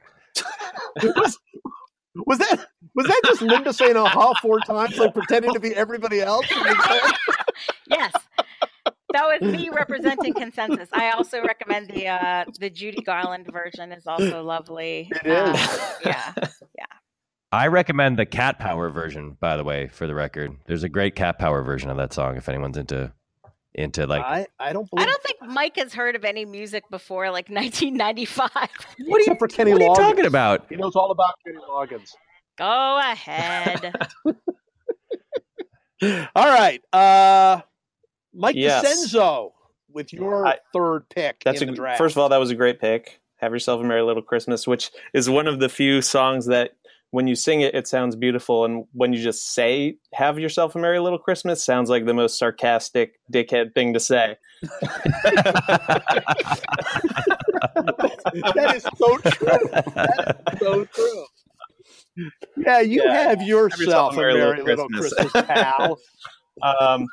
[1.02, 1.38] was,
[2.26, 6.20] was that was that just Linda saying "aha" four times, like pretending to be everybody
[6.20, 6.46] else?
[7.88, 8.12] Yes.
[9.16, 10.90] That was me representing consensus.
[10.92, 15.10] I also recommend the uh, the Judy Garland version is also lovely.
[15.10, 15.56] It is.
[16.04, 16.32] Uh, yeah.
[17.50, 20.56] I recommend the Cat Power version, by the way, for the record.
[20.66, 23.12] There's a great Cat Power version of that song if anyone's into
[23.74, 26.84] into like I, I don't believe I don't think Mike has heard of any music
[26.90, 28.50] before like 1995.
[29.06, 30.66] What are you, for Kenny what are you talking about?
[30.68, 32.10] He knows all about Kenny Loggins.
[32.58, 33.94] Go ahead.
[36.34, 37.62] All right, uh,
[38.36, 38.84] Mike Yes.
[39.14, 39.52] DiCenzo
[39.92, 41.98] with your I- third pick That's in a the draft.
[41.98, 43.20] first of all, that was a great pick.
[43.36, 46.72] Have yourself a merry little Christmas, which is one of the few songs that
[47.10, 50.78] when you sing it, it sounds beautiful, and when you just say "Have yourself a
[50.78, 54.36] merry little Christmas," sounds like the most sarcastic dickhead thing to say.
[57.76, 59.68] that is so true.
[59.94, 61.24] That is so true.
[62.56, 63.12] Yeah, you Yeah.
[63.28, 65.30] have yourself a Merry merry Little little Christmas.
[65.32, 65.98] Christmas, pal.
[66.62, 67.06] Um,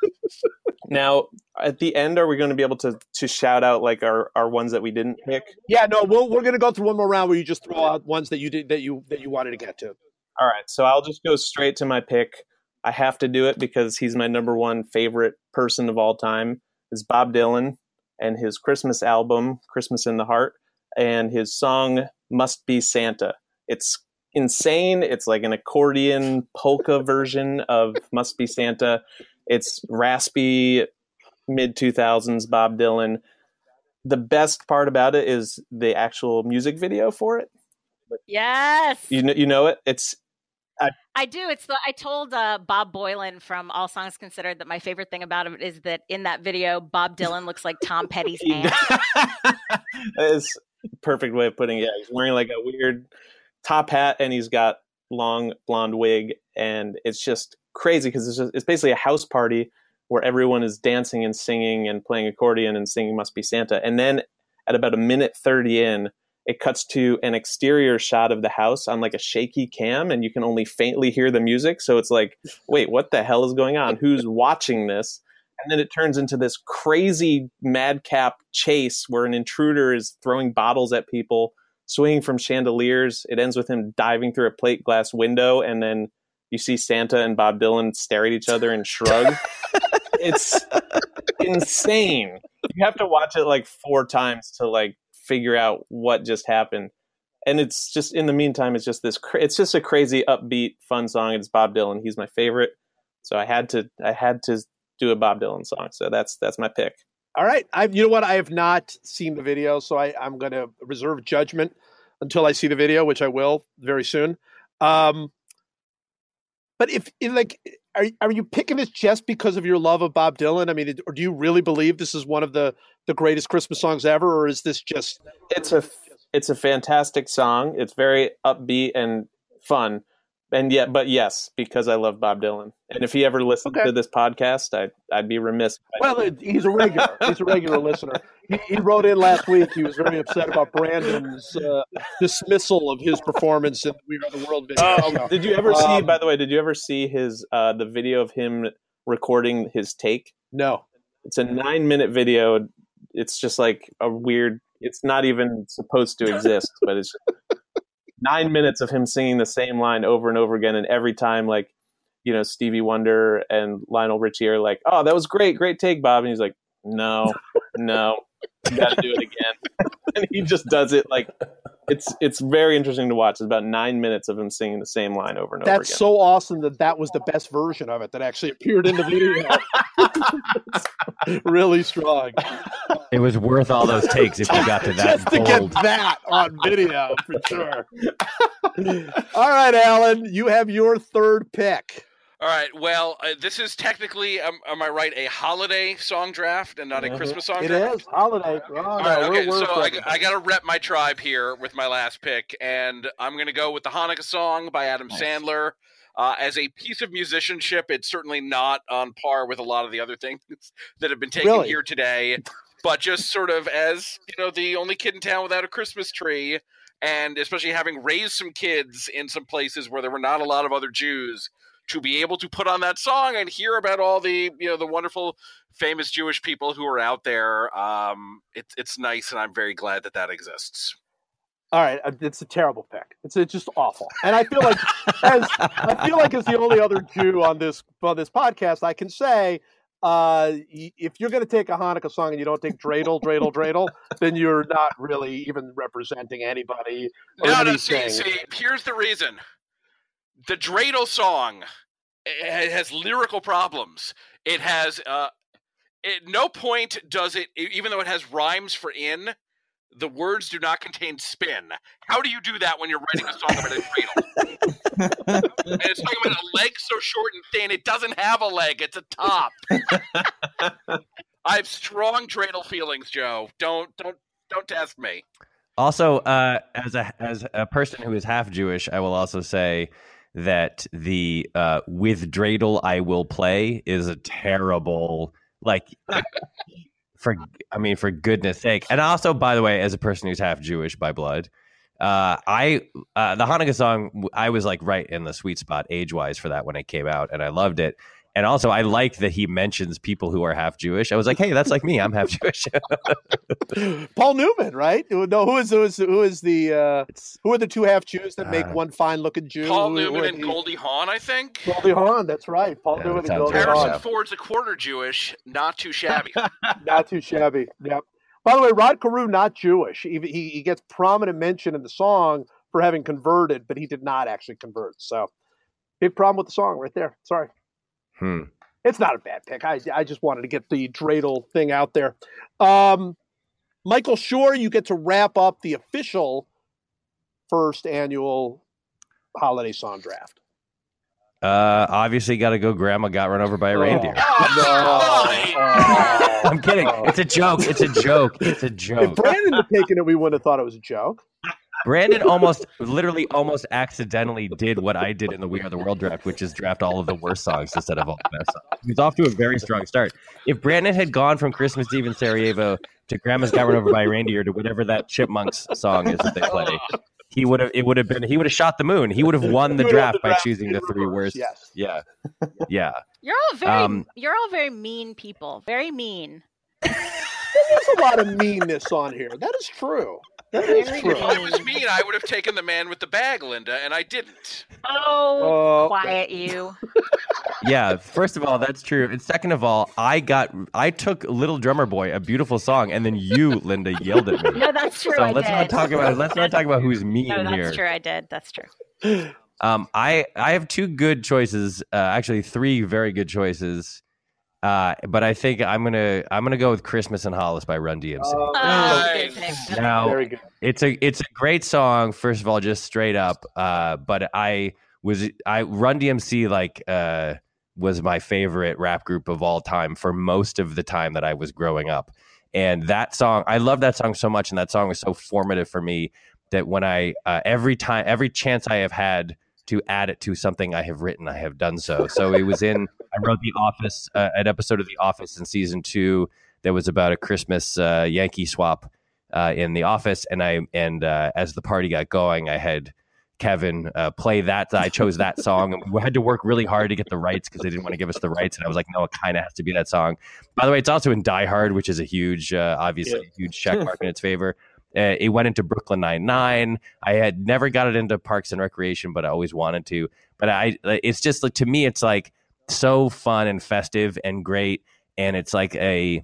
[0.88, 1.28] now,
[1.60, 4.30] at the end, are we going to be able to to shout out like our
[4.34, 5.42] our ones that we didn't pick?
[5.68, 7.84] Yeah, no, we'll, we're going to go through one more round where you just throw
[7.84, 9.94] out ones that you did that you that you wanted to get to.
[10.40, 12.32] All right, so I'll just go straight to my pick.
[12.82, 16.60] I have to do it because he's my number one favorite person of all time.
[16.92, 17.76] Is Bob Dylan
[18.20, 20.54] and his Christmas album "Christmas in the Heart"
[20.96, 23.34] and his song "Must Be Santa."
[23.68, 23.98] It's
[24.34, 25.02] insane.
[25.02, 29.02] It's like an accordion polka version of "Must Be Santa."
[29.46, 30.86] It's raspy,
[31.48, 33.18] mid 2000s Bob Dylan.
[34.04, 37.50] The best part about it is the actual music video for it.
[38.26, 39.06] Yes.
[39.08, 39.78] You know, you know it.
[39.86, 40.14] It's
[41.16, 41.48] I do.
[41.48, 45.22] It's the I told uh, Bob Boilen from All Songs Considered that my favorite thing
[45.22, 48.72] about it is that in that video, Bob Dylan looks like Tom Petty's aunt.
[49.14, 50.48] that is
[50.84, 51.82] a perfect way of putting it.
[51.82, 53.06] Yeah, he's wearing like a weird
[53.64, 54.78] top hat and he's got
[55.10, 59.70] long blonde wig and it's just crazy because it's just, it's basically a house party
[60.08, 63.84] where everyone is dancing and singing and playing accordion and singing must be santa.
[63.84, 64.22] And then
[64.66, 66.10] at about a minute 30 in
[66.46, 70.22] it cuts to an exterior shot of the house on like a shaky cam and
[70.22, 71.80] you can only faintly hear the music.
[71.80, 73.96] So it's like wait what the hell is going on?
[73.96, 75.20] Who's watching this?
[75.62, 80.92] And then it turns into this crazy madcap chase where an intruder is throwing bottles
[80.92, 81.54] at people
[81.86, 83.24] swinging from chandeliers.
[83.28, 86.08] It ends with him diving through a plate glass window and then
[86.54, 89.34] you see santa and bob dylan stare at each other and shrug.
[90.20, 90.58] It's
[91.40, 92.38] insane.
[92.74, 96.90] You have to watch it like four times to like figure out what just happened.
[97.46, 100.76] And it's just in the meantime it's just this cra- it's just a crazy upbeat
[100.88, 101.34] fun song.
[101.34, 102.00] It's bob dylan.
[102.02, 102.70] He's my favorite.
[103.22, 104.62] So i had to i had to
[104.98, 105.88] do a bob dylan song.
[105.92, 106.94] So that's that's my pick.
[107.36, 107.66] All right.
[107.72, 108.24] I you know what?
[108.24, 111.76] I have not seen the video, so I, I'm going to reserve judgment
[112.20, 114.38] until I see the video, which I will very soon.
[114.80, 115.32] Um,
[116.78, 117.58] but if, like,
[117.94, 120.68] are are you picking this just because of your love of Bob Dylan?
[120.68, 122.74] I mean, or do you really believe this is one of the
[123.06, 125.20] the greatest Christmas songs ever, or is this just
[125.50, 125.82] it's a
[126.32, 129.28] it's a fantastic song it's very upbeat and
[129.62, 130.00] fun
[130.50, 133.86] and yet but yes because i love bob dylan and if he ever listened Okay.
[133.86, 137.16] to this podcast I, i'd be remiss Well, it- he's a regular.
[137.24, 138.14] He's a regular listener.
[138.48, 139.72] He, he wrote in last week.
[139.72, 141.82] He was very upset about Brandon's uh,
[142.20, 144.84] dismissal of his performance in We Are the World video.
[144.84, 145.84] Oh, did you ever see?
[145.84, 148.66] Um, By the way, did you ever see his uh, the video of him
[149.06, 150.32] recording his take?
[150.52, 150.84] No.
[151.24, 152.68] It's a nine minute video.
[153.12, 154.60] It's just like a weird.
[154.80, 157.14] It's not even supposed to exist, but it's
[158.20, 161.46] nine minutes of him singing the same line over and over again, and every time,
[161.46, 161.70] like
[162.24, 166.02] you know, Stevie Wonder and Lionel Richie are like, "Oh, that was great, great take,
[166.02, 167.32] Bob," and he's like, "No,
[167.76, 168.20] no,
[168.70, 171.28] you got to do it again," and he just does it like.
[171.86, 173.34] It's it's very interesting to watch.
[173.34, 175.98] It's about nine minutes of him singing the same line over and over That's again.
[175.98, 179.04] so awesome that that was the best version of it that actually appeared in the
[179.04, 179.46] video.
[181.44, 182.30] really strong.
[183.12, 186.20] It was worth all those takes if you got to that Just to get that
[186.26, 187.86] on video for sure.
[189.34, 192.06] All right, Alan, you have your third pick.
[192.44, 192.68] All right.
[192.78, 197.02] Well, uh, this is technically, um, am I right, a holiday song draft and not
[197.02, 197.16] a Mhm.
[197.16, 197.94] Christmas song It draft?
[198.02, 198.60] is holiday.
[198.68, 199.90] Oh, All right, okay, so I.
[200.04, 203.52] I got to rep my tribe here with my last pick, and I'm going to
[203.54, 205.72] go with the Hanukkah song by Adam Sandler.
[206.18, 209.90] Uh, as a piece of musicianship, it's certainly not on par with a lot of
[209.90, 210.42] the other things
[211.00, 211.68] that have been taken Really?
[211.68, 212.36] here today.
[212.82, 216.12] But just sort of as you know, the only kid in town without a Christmas
[216.12, 216.60] tree,
[217.00, 220.66] and especially having raised some kids in some places where there were not a lot
[220.66, 221.48] of other Jews,
[221.88, 224.76] to be able to put on that song and hear about all the you know
[224.76, 225.36] the wonderful
[225.72, 227.76] famous Jewish people who are out there.
[227.76, 230.96] Um, it's it's nice, and I'm very glad that that exists.
[231.72, 233.16] All right, uh, it's a terrible pick.
[233.24, 234.78] It's, it's just awful, and I feel like
[235.24, 238.92] as I feel like as the only other Jew on this on this podcast, I
[238.92, 239.60] can say
[240.04, 243.50] uh, if you're going to take a Hanukkah song and you don't take dreidel, dreidel,
[243.50, 243.88] dreidel,
[244.20, 247.08] then you're not really even representing anybody
[247.42, 247.76] No, no.
[247.76, 249.36] See, see, here's the reason:
[250.46, 251.64] the dreidel song
[252.26, 254.14] it has lyrical problems.
[254.44, 255.28] It has uh,
[256.04, 259.30] at no point does it, even though it has rhymes for in.
[259.96, 261.70] The words do not contain spin.
[262.08, 264.24] How do you do that when you're writing a song about a dreidel?
[265.66, 268.82] and it's talking about a leg so short and thin, it doesn't have a leg;
[268.82, 269.52] it's a top.
[271.44, 273.50] I have strong dreidel feelings, Joe.
[273.60, 274.16] Don't don't
[274.50, 275.22] don't test me.
[275.78, 279.90] Also, uh, as a as a person who is half Jewish, I will also say
[280.34, 285.86] that the uh, "with dreidel I will play" is a terrible like.
[287.16, 287.36] for
[287.72, 290.60] I mean, for goodness sake, and also, by the way, as a person who's half
[290.60, 291.48] Jewish by blood,
[292.00, 292.82] uh, I
[293.16, 296.50] uh, the Hanukkah song I was like right in the sweet spot age wise for
[296.50, 297.96] that when it came out, and I loved it.
[298.36, 301.12] And also, I like that he mentions people who are half Jewish.
[301.12, 302.00] I was like, "Hey, that's like me.
[302.00, 302.64] I'm half Jewish."
[304.16, 305.04] Paul Newman, right?
[305.10, 307.04] No, who is who is who is the uh,
[307.42, 309.66] who are the two half Jews that make Uh, one fine looking Jew?
[309.68, 311.60] Paul Who- who Newman are and the- Goldie Hawn, I think.
[311.64, 312.26] Goldie Hawn.
[312.26, 312.76] That's right.
[312.82, 313.58] Paul Yeah, Newman that and Goldie.
[313.58, 314.00] Harrison Hawn.
[314.00, 316.32] Ford's a quarter Jewish, not too shabby.
[316.84, 317.68] not too shabby.
[317.82, 318.00] Yep.
[318.44, 320.02] By the way, Rod Carew not Jewish.
[320.02, 324.02] He, he he gets prominent mention in the song for having converted, but he did
[324.02, 324.94] not actually convert.
[325.00, 325.28] So
[326.00, 327.16] big problem with the song right there.
[327.22, 327.48] Sorry.
[328.18, 328.42] Hmm.
[328.84, 329.64] It's not a bad pick.
[329.64, 332.16] I I just wanted to get the dreidel thing out there.
[332.60, 333.16] Um,
[333.84, 336.46] Michael Schur, you get to wrap up the official
[337.48, 338.62] first annual
[339.36, 340.40] holiday song draft.
[341.42, 342.72] Uh, obviously, got to go.
[342.72, 344.14] Grandma got run over by a reindeer.
[344.16, 345.20] Oh,
[346.44, 346.88] I'm kidding.
[347.04, 347.60] It's a joke.
[347.66, 348.38] It's a joke.
[348.40, 349.02] It's a joke.
[349.02, 349.16] If joke.
[349.16, 351.22] Brandon had taken it, we wouldn't have thought it was a joke.
[351.84, 355.98] Brandon almost, literally, almost accidentally did what I did in the We Are the World
[355.98, 358.80] draft, which is draft all of the worst songs instead of all the best songs.
[358.84, 360.12] He's off to a very strong start.
[360.46, 362.78] If Brandon had gone from Christmas Eve in Sarajevo
[363.08, 366.34] to Grandma's Got Run Over by a Reindeer to whatever that Chipmunks song is that
[366.34, 366.66] they play,
[367.28, 367.70] he would have.
[367.74, 368.22] It would have been.
[368.22, 369.10] He would have shot the moon.
[369.10, 371.36] He would have won the He would have draft by choosing the three worst.
[371.36, 371.70] yes.
[371.74, 372.00] Yeah,
[372.68, 372.92] yeah.
[373.22, 375.62] You're all very Um, you're all very mean people.
[375.66, 376.42] Very mean.
[376.82, 379.30] There's a lot of meanness on here.
[379.38, 380.18] That is true.
[380.54, 381.10] That is true.
[381.10, 383.92] If I was mean, I would have taken the man with the bag, Linda, and
[383.92, 384.66] I didn't.
[384.88, 385.88] Oh, Oh.
[385.88, 386.76] quiet you.
[387.66, 389.08] Yeah, first of all, that's true.
[389.10, 393.06] And second of all, I got I took Little Drummer Boy, a beautiful song, and
[393.06, 394.58] then you, Linda, yelled at me.
[394.60, 395.12] No, that's true.
[395.16, 395.54] So I let's did.
[395.54, 397.72] not talk about let's not talk about who's mean No, that's here.
[397.72, 397.88] true.
[397.88, 398.26] I did.
[398.30, 399.30] That's true.
[399.62, 404.02] Um, I I have two good choices, uh, actually three very good choices.
[404.64, 408.00] Uh, but I think I'm gonna I'm gonna go with Christmas in Hollis by Run
[408.00, 408.20] DMC.
[408.24, 409.76] Oh, Nice.
[409.78, 410.40] now Very good.
[410.62, 412.12] it's a it's a great song.
[412.12, 413.44] First of all, just straight up.
[413.56, 417.34] Uh, but I was I Run DMC like uh
[417.76, 421.34] was my favorite rap group of all time for most of the time that I
[421.34, 422.10] was growing up.
[422.54, 425.68] And that song, I love that song so much, and that song was so formative
[425.68, 426.10] for me
[426.52, 429.36] that when I uh, every time every chance I have had
[429.66, 432.06] to add it to something I have written, I have done so.
[432.06, 435.44] So it was in I wrote The Office, uh, an episode of The Office in
[435.44, 436.28] season two
[436.62, 438.90] that was about a Christmas uh, Yankee swap
[439.32, 442.92] uh, in the office, and I and uh, as the party got going, I had
[443.38, 444.72] Kevin uh, play that.
[444.72, 447.48] I chose that song, and we had to work really hard to get the rights
[447.48, 448.56] because they didn't want to give us the rights.
[448.56, 450.16] And I was like, no, it kind of has to be that song.
[450.54, 453.30] By the way, it's also in Die Hard, which is a huge, uh, obviously, a
[453.36, 454.56] huge check mark in its favor.
[454.96, 456.78] Uh, it went into Brooklyn Nine Nine.
[457.02, 460.08] I had never got it into Parks and Recreation, but I always wanted to.
[460.38, 462.32] But I, it's just like to me, it's like
[462.68, 464.82] so fun and festive and great,
[465.18, 466.22] and it's like a,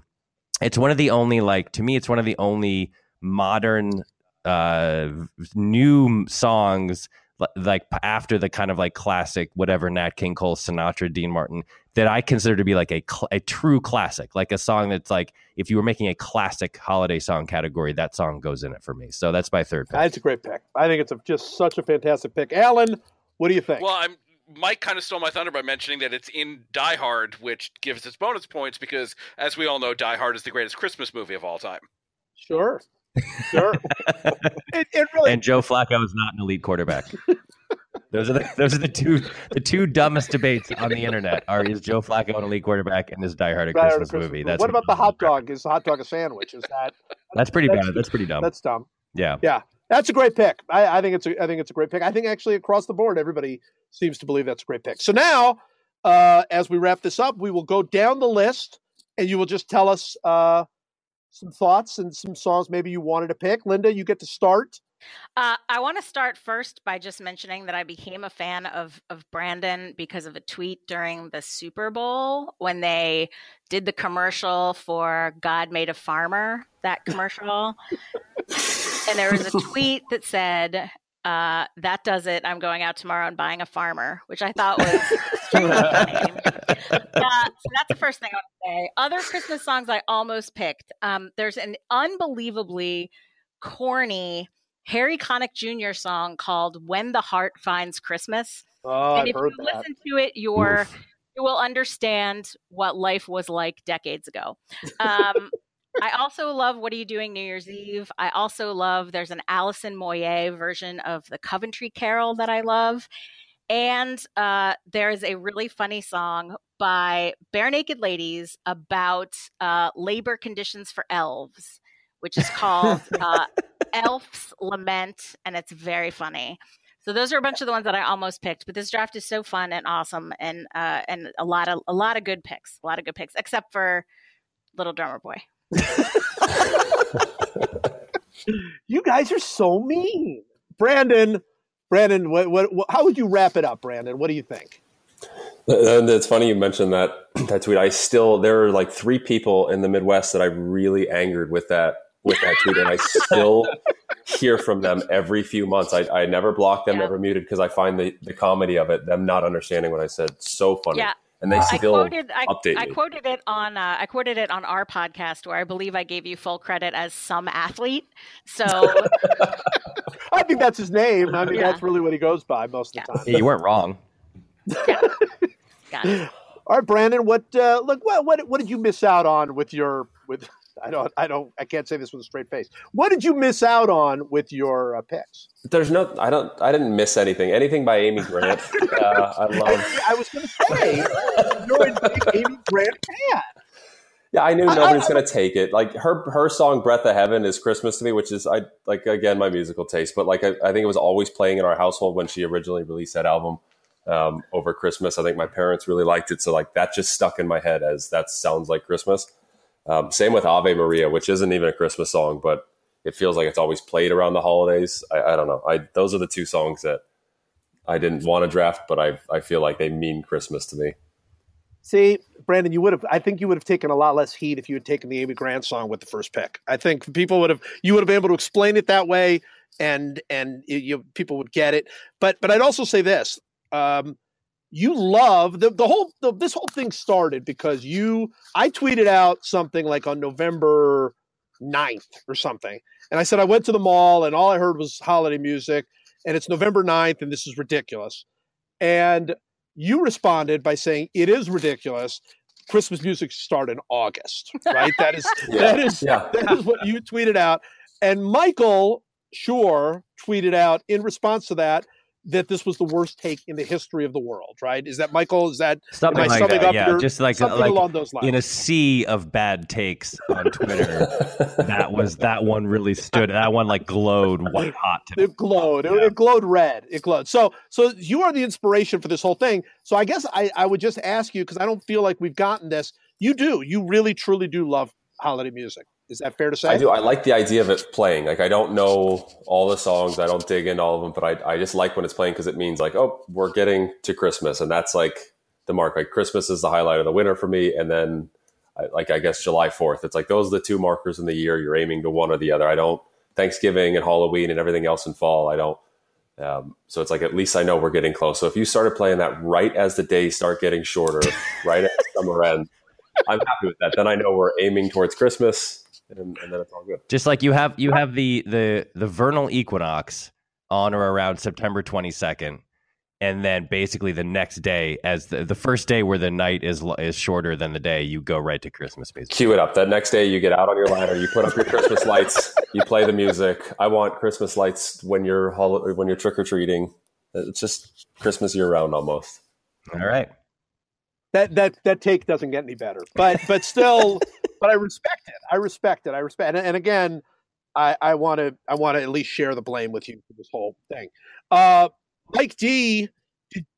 [0.60, 4.04] it's one of the only like to me, it's one of the only modern
[4.46, 5.08] uh
[5.54, 7.10] new songs
[7.56, 11.64] like after the kind of like classic whatever Nat King Cole Sinatra Dean Martin
[11.94, 15.10] that I consider to be like a cl- a true classic like a song that's
[15.10, 18.82] like if you were making a classic holiday song category that song goes in it
[18.82, 19.98] for me so that's my third pick.
[19.98, 20.62] That's a great pick.
[20.74, 22.52] I think it's a, just such a fantastic pick.
[22.52, 23.00] Alan,
[23.38, 23.80] what do you think?
[23.80, 24.16] Well, I'm
[24.56, 28.04] Mike kind of stole my thunder by mentioning that it's in Die Hard, which gives
[28.04, 31.34] its bonus points because, as we all know, Die Hard is the greatest Christmas movie
[31.34, 31.80] of all time.
[32.34, 32.80] sure.
[33.50, 33.74] Sure.
[34.72, 37.06] it, it really and Joe Flacco is not an elite quarterback.
[38.12, 41.62] those are the those are the two the two dumbest debates on the internet are
[41.64, 44.26] is Joe Flacco an elite quarterback and is Die Hard a Christmas, Christmas movie.
[44.26, 44.42] movie.
[44.44, 45.50] That's what about the hot dog?
[45.50, 46.54] Is the hot dog a sandwich?
[46.54, 46.94] Is that
[47.34, 47.94] That's pretty That's- bad.
[47.94, 48.42] That's pretty dumb.
[48.42, 48.86] that's dumb?
[49.14, 49.36] yeah.
[49.42, 50.60] Yeah, that's a great pick.
[50.68, 52.02] I, I think it's a I think it's a great pick.
[52.02, 55.00] I think actually across the board, everybody seems to believe that's a great pick.
[55.00, 55.58] So now,
[56.04, 58.80] uh, as we wrap this up, we will go down the list,
[59.18, 60.64] and you will just tell us uh,
[61.30, 63.66] some thoughts and some songs maybe you wanted to pick.
[63.66, 64.80] Linda, you get to start.
[65.36, 69.00] Uh, I want to start first by just mentioning that I became a fan of
[69.10, 73.30] of Brandon because of a tweet during the Super Bowl when they
[73.68, 77.74] did the commercial for "God Made a Farmer." That commercial,
[78.48, 80.90] and there was a tweet that said,
[81.24, 82.42] uh, "That does it.
[82.44, 86.30] I'm going out tomorrow and buying a farmer," which I thought was extremely funny.
[87.12, 88.90] Uh, so that's the first thing I want to say.
[88.96, 90.92] Other Christmas songs I almost picked.
[91.02, 93.10] Um, there's an unbelievably
[93.60, 94.48] corny
[94.90, 95.92] Harry Connick Jr.
[95.92, 99.76] song called "When the Heart Finds Christmas." Oh, and I've if you that.
[99.76, 100.86] listen to it, you're
[101.36, 104.58] you will understand what life was like decades ago.
[104.98, 105.50] Um,
[106.02, 109.42] I also love "What Are You Doing New Year's Eve." I also love there's an
[109.46, 113.08] Alison Moyet version of the Coventry Carol that I love,
[113.68, 120.90] and uh, there is a really funny song by Barenaked Ladies about uh, labor conditions
[120.90, 121.79] for elves,
[122.20, 123.46] which is called uh,
[123.92, 126.58] Elf's Lament, and it's very funny.
[127.02, 129.16] So those are a bunch of the ones that I almost picked, but this draft
[129.16, 132.44] is so fun and awesome, and uh, and a lot of a lot of good
[132.44, 134.04] picks, a lot of good picks, except for
[134.76, 135.42] Little Drummer Boy.
[138.88, 140.44] You guys are so mean,
[140.78, 141.42] Brandon.
[141.88, 144.18] Brandon, what, what, what, how would you wrap it up, Brandon?
[144.18, 144.80] What do you think?
[145.66, 147.10] And it's funny you mentioned that
[147.48, 147.76] that tweet.
[147.76, 151.68] I still there are like three people in the Midwest that I really angered with
[151.68, 153.66] that with that tweet, and I still
[154.26, 155.92] hear from them every few months.
[155.94, 157.02] I, I never blocked them, Yeah.
[157.02, 160.06] never muted because I find the, the comedy of it, them not understanding what I
[160.06, 160.98] said, so funny.
[160.98, 162.92] Yeah, and they I still quoted I, update I me.
[162.92, 166.26] quoted it on uh, I quoted it on our podcast where I believe I gave
[166.26, 168.06] you full credit as some athlete.
[168.44, 168.64] So
[170.32, 171.34] I think that's his name.
[171.34, 171.70] I mean, Yeah.
[171.70, 173.24] that's really what he goes by most of the time.
[173.26, 173.96] Yeah, you weren't wrong.
[174.68, 176.28] got it.
[176.66, 177.24] All right, Brandon.
[177.24, 180.48] What uh, look what what what did you miss out on with your with?
[180.82, 182.68] I don't I don't I can't say this with a straight face.
[182.92, 185.48] What did you miss out on with your uh, picks?
[185.64, 187.52] There's no, I don't, I didn't miss anything.
[187.52, 188.60] Anything by Amy Grant.
[188.92, 190.00] uh, I love.
[190.08, 190.96] I was going to say
[191.66, 193.42] you're a big Amy Grant fan.
[194.32, 195.72] Yeah, I knew nobody's gonna take it.
[195.72, 199.04] Like her, her song "Breath of Heaven" is Christmas to me, which is I like
[199.04, 200.14] again my musical taste.
[200.14, 202.84] But like I, I think it was always playing in our household when she originally
[202.84, 203.58] released that album
[204.06, 205.18] um, over Christmas.
[205.18, 207.82] I think my parents really liked it, so like that just stuck in my head
[207.82, 209.26] as that sounds like Christmas.
[209.86, 212.66] Um, same with Ave Maria, which isn't even a Christmas song, but
[213.04, 215.02] it feels like it's always played around the holidays.
[215.10, 215.62] I, I don't know.
[215.66, 217.00] I those are the two songs that
[217.88, 220.94] I didn't want to draft, but I I feel like they mean Christmas to me.
[221.82, 223.04] See, Brandon, you would have.
[223.10, 225.18] I think you would have taken a lot less heat if you had taken the
[225.20, 226.60] Amy Grant song with the first pick.
[226.68, 227.62] I think people would have.
[227.82, 229.40] You would have been able to explain it that way,
[229.78, 231.88] and and you, you people would get it.
[232.20, 233.40] But but I'd also say this:
[233.72, 234.18] um,
[234.70, 238.30] you love the the whole the, this whole thing started because you.
[238.54, 241.14] I tweeted out something like on November
[241.62, 242.78] 9th or something,
[243.10, 245.86] and I said I went to the mall and all I heard was holiday music,
[246.26, 248.24] and it's November 9th, and this is ridiculous.
[248.80, 249.34] And
[249.74, 252.20] you responded by saying it is ridiculous.
[252.68, 254.92] Christmas music start in August, right?
[254.98, 256.28] That is that is Yeah.
[256.32, 257.62] that is what you tweeted out.
[258.02, 259.02] And Michael
[259.34, 261.86] Schur tweeted out in response to that
[262.26, 264.86] that this was the worst take in the history of the world, right?
[264.86, 265.50] Is that Michael?
[265.50, 266.64] Is that Something like summing that.
[266.68, 268.26] up Yeah, your- just like something like along those lines?
[268.28, 271.06] in a sea of bad takes on Twitter.
[271.58, 273.30] that was that one really stood.
[273.30, 275.00] That one like glowed white hot.
[275.06, 275.24] To me.
[275.24, 275.86] it glowed.
[275.86, 276.84] It, it glowed red.
[276.90, 277.26] It glowed.
[277.26, 279.62] So, so you are the inspiration for this whole thing.
[279.84, 282.36] So, I guess I, I would just ask you because I don't feel like we've
[282.36, 282.92] gotten this.
[283.18, 283.62] You do.
[283.62, 285.86] You really, truly do love holiday music.
[286.10, 286.68] Is that fair to say?
[286.68, 286.90] I do.
[286.90, 288.24] I like the idea of it playing.
[288.26, 290.18] Like I don't know all the songs.
[290.18, 292.34] I don't dig into all of them, but I, I just like when it's playing
[292.34, 295.18] because it means like, oh, we're getting to Christmas, and that's like
[295.66, 295.94] the mark.
[295.94, 298.28] Like Christmas is the highlight of the winter for me, and then
[298.76, 300.02] I, like I guess July Fourth.
[300.02, 301.58] It's like those are the two markers in the year.
[301.58, 302.68] You're aiming to one or the other.
[302.68, 303.00] I don't
[303.36, 305.48] Thanksgiving and Halloween and everything else in fall.
[305.48, 305.78] I don't.
[306.38, 308.40] Um, so it's like at least I know we're getting close.
[308.40, 311.20] So if you started playing that right as the days start getting shorter,
[311.64, 312.68] right at summer end,
[313.28, 313.92] I'm happy with that.
[313.94, 315.79] Then I know we're aiming towards Christmas,
[316.10, 317.00] and, and then it's all good.
[317.08, 320.30] Just like you have you have the the the vernal equinox
[320.70, 322.60] on or around September 22nd,
[323.20, 326.82] and then basically the next day, as the, the first day where the night is
[326.98, 329.10] is shorter than the day, you go right to Christmas.
[329.12, 329.74] Basically, cue it up.
[329.74, 332.54] That next day, you get out on your ladder, you put up your Christmas lights,
[332.74, 333.72] you play the music.
[333.78, 336.94] I want Christmas lights when you're hol- when you're trick or treating.
[337.34, 339.40] Uh, it's just Christmas year round almost.
[339.92, 340.28] all right.
[341.32, 343.00] that that that take doesn't get any better.
[343.14, 344.20] But but still,
[344.60, 345.34] but I respect it.
[345.50, 346.10] I respect it.
[346.10, 346.56] I respect.
[346.56, 347.22] And, and again,
[347.74, 350.34] I I want to I want to at least share the blame with you for
[350.36, 351.08] this whole thing.
[351.50, 351.88] Uh,
[352.34, 353.08] Mike D,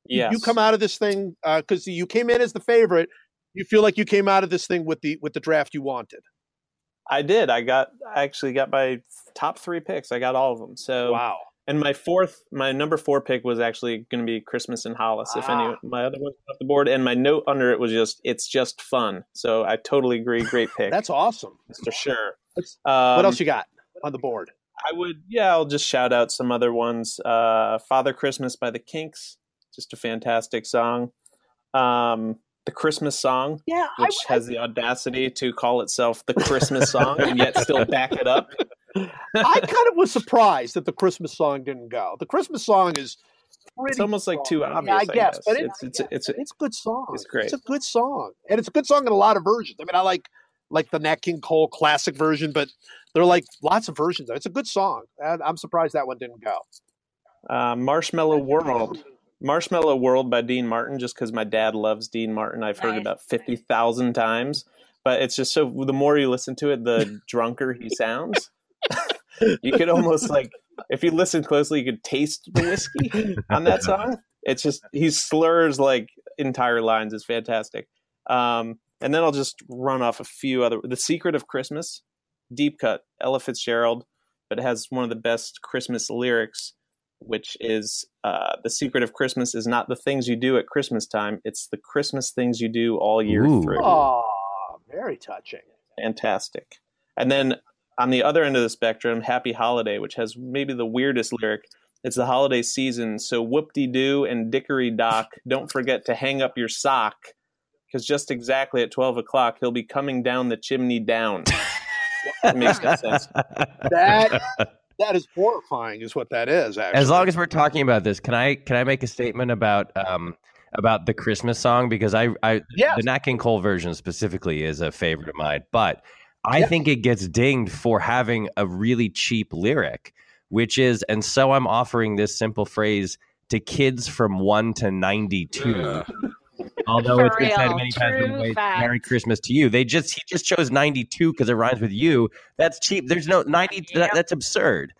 [0.07, 0.33] Yes.
[0.33, 3.09] you come out of this thing because you came in as the favorite.
[3.55, 5.83] You feel like you came out of this thing with the with the draft you
[5.83, 6.21] wanted.
[7.11, 7.51] I did.
[7.51, 9.01] I got I actually got my
[9.35, 10.13] top three picks.
[10.13, 10.77] I got all of them.
[10.77, 11.39] So Wow.
[11.73, 15.33] And my fourth, my number four pick was actually going to be Christmas in Hollis.
[15.35, 15.77] If any, Ah.
[15.83, 18.83] my other ones off the board, and my note under it was just it's just
[18.83, 19.25] fun.
[19.33, 20.43] So I totally agree.
[20.43, 20.91] Great pick.
[20.91, 21.59] That's awesome.
[21.83, 22.37] for sure.
[22.85, 23.67] Um, what else you got
[24.05, 24.51] on the board?
[24.87, 27.21] I would, yeah, I'll just shout out some other ones.
[27.25, 29.37] Uh, Father Christmas by the Kinks,
[29.75, 31.13] just a fantastic song.
[31.73, 32.37] Um,
[32.67, 37.39] the Christmas song, Yeah, which has the audacity to call itself the Christmas song and
[37.39, 38.51] yet still back it up.
[38.97, 42.17] I kind of was surprised that the Christmas song didn't go.
[42.21, 43.17] The Christmas song is
[43.79, 44.73] pretty It's almost like too strong.
[44.73, 44.93] obvious.
[44.93, 45.41] Yeah, I I guess, guess.
[45.47, 47.07] but it, It's- it's- it's- it's a good song.
[47.15, 47.45] it's great.
[47.45, 49.77] It's a good song, and it's a good song in a lot of versions.
[49.81, 50.29] I mean, I like
[50.71, 52.71] like the Nat King Cole classic version, but
[53.13, 54.31] there are like lots of versions.
[54.31, 55.03] It's a good song.
[55.19, 56.57] And I'm surprised that one didn't go.
[57.51, 59.05] Uh, Marshmallow World.
[59.43, 62.63] Marshmallow World by Dean Martin, just because my dad loves Dean Martin.
[62.63, 63.01] I've heard Nice.
[63.03, 64.65] about 50,000 times.
[65.05, 68.51] But it's just so, the more you listen to it, the drunker he sounds.
[69.63, 70.51] you could almost like,
[70.91, 74.19] if you listen closely, you could taste the whiskey on that song.
[74.43, 77.13] It's just, he slurs like entire lines.
[77.13, 77.87] It's fantastic.
[78.29, 80.79] Um, and then I'll just run off a few other.
[80.83, 82.03] The Secret of Christmas,
[82.53, 84.05] Deep Cut, Ella Fitzgerald,
[84.49, 86.75] but it has one of the best Christmas lyrics
[87.27, 91.07] which is uh, the secret of Christmas is not the things you do at Christmas
[91.07, 93.63] time; it's the Christmas things you do all year Ooh.
[93.63, 93.81] through.
[93.83, 95.61] Oh, very touching.
[96.01, 96.77] Fantastic.
[97.17, 97.57] And then
[97.99, 101.63] on the other end of the spectrum, Happy Holiday, which has maybe the weirdest lyric.
[102.05, 105.29] It's the holiday season, so whoop de doo and dickory dock.
[105.47, 107.15] Don't forget to hang up your sock.
[107.87, 111.45] because just exactly at twelve o'clock he'll be coming down the chimney down.
[112.45, 113.29] it makes no sense.
[113.91, 114.41] That
[114.99, 116.77] that is horrifying, is what that is.
[116.79, 119.51] Actually, As long as we're talking about this, can I can I make a statement
[119.53, 120.35] about um
[120.75, 122.97] about the Christmas song because I I Yes.
[122.97, 126.03] the Nat King Cole version specifically is a favorite of mine, but
[126.45, 126.67] I Yeah.
[126.67, 130.13] think it gets dinged for having a really cheap lyric,
[130.49, 133.19] which is and so I'm offering this simple phrase
[133.51, 136.03] to kids from 1 to 92.
[136.87, 138.81] Although For it's been said many times true the way, fact.
[138.81, 139.69] Merry Christmas to you.
[139.69, 142.29] They just he just chose 92 because it rhymes with you.
[142.57, 143.09] That's cheap.
[143.09, 144.93] There's no 90 that, that's absurd.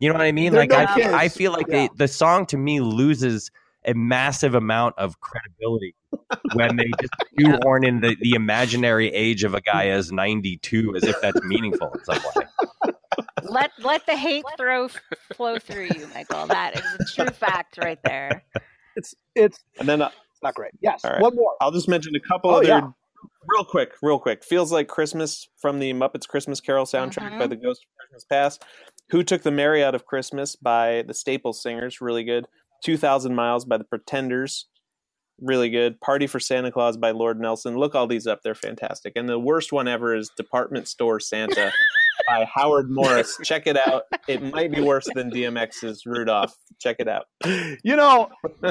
[0.00, 0.52] You know what I mean?
[0.52, 1.14] They're Like no I feel, kids.
[1.14, 1.88] I feel like Yeah.
[1.88, 3.50] they, the song to me loses
[3.84, 5.94] a massive amount of credibility
[6.54, 11.04] when they just shoehorn in the, the imaginary age of a guy as 92 as
[11.04, 12.92] if that's meaningful in some way.
[13.44, 14.88] let let the hate throw
[15.34, 16.46] flow through you, Michael.
[16.46, 18.44] That is a true fact right there.
[18.96, 20.10] it's it's And then uh,
[20.42, 20.72] not great.
[20.80, 21.20] Yes, All right.
[21.22, 21.52] one more.
[21.60, 22.80] I'll just mention a couple Oh, other yeah.
[23.48, 24.44] real quick, real quick.
[24.44, 27.38] Feels like Christmas from the Muppets Christmas Carol soundtrack Mhm.
[27.38, 28.64] by the Ghost of Christmas Past.
[29.10, 32.46] Who Took the Mary Out of Christmas by the Staples Singers, really good.
[32.82, 34.66] 2000 Miles by the Pretenders,
[35.40, 36.00] really good.
[36.00, 37.76] Party for Santa Claus by Lord Nelson.
[37.76, 39.14] Look all these up, they're fantastic.
[39.16, 41.72] And the worst one ever is Department Store Santa
[42.28, 43.38] by Howard Morris.
[43.42, 44.04] Check it out.
[44.28, 46.54] It might be worse than DMX's Rudolph.
[46.78, 47.26] Check it out.
[47.82, 48.30] You know,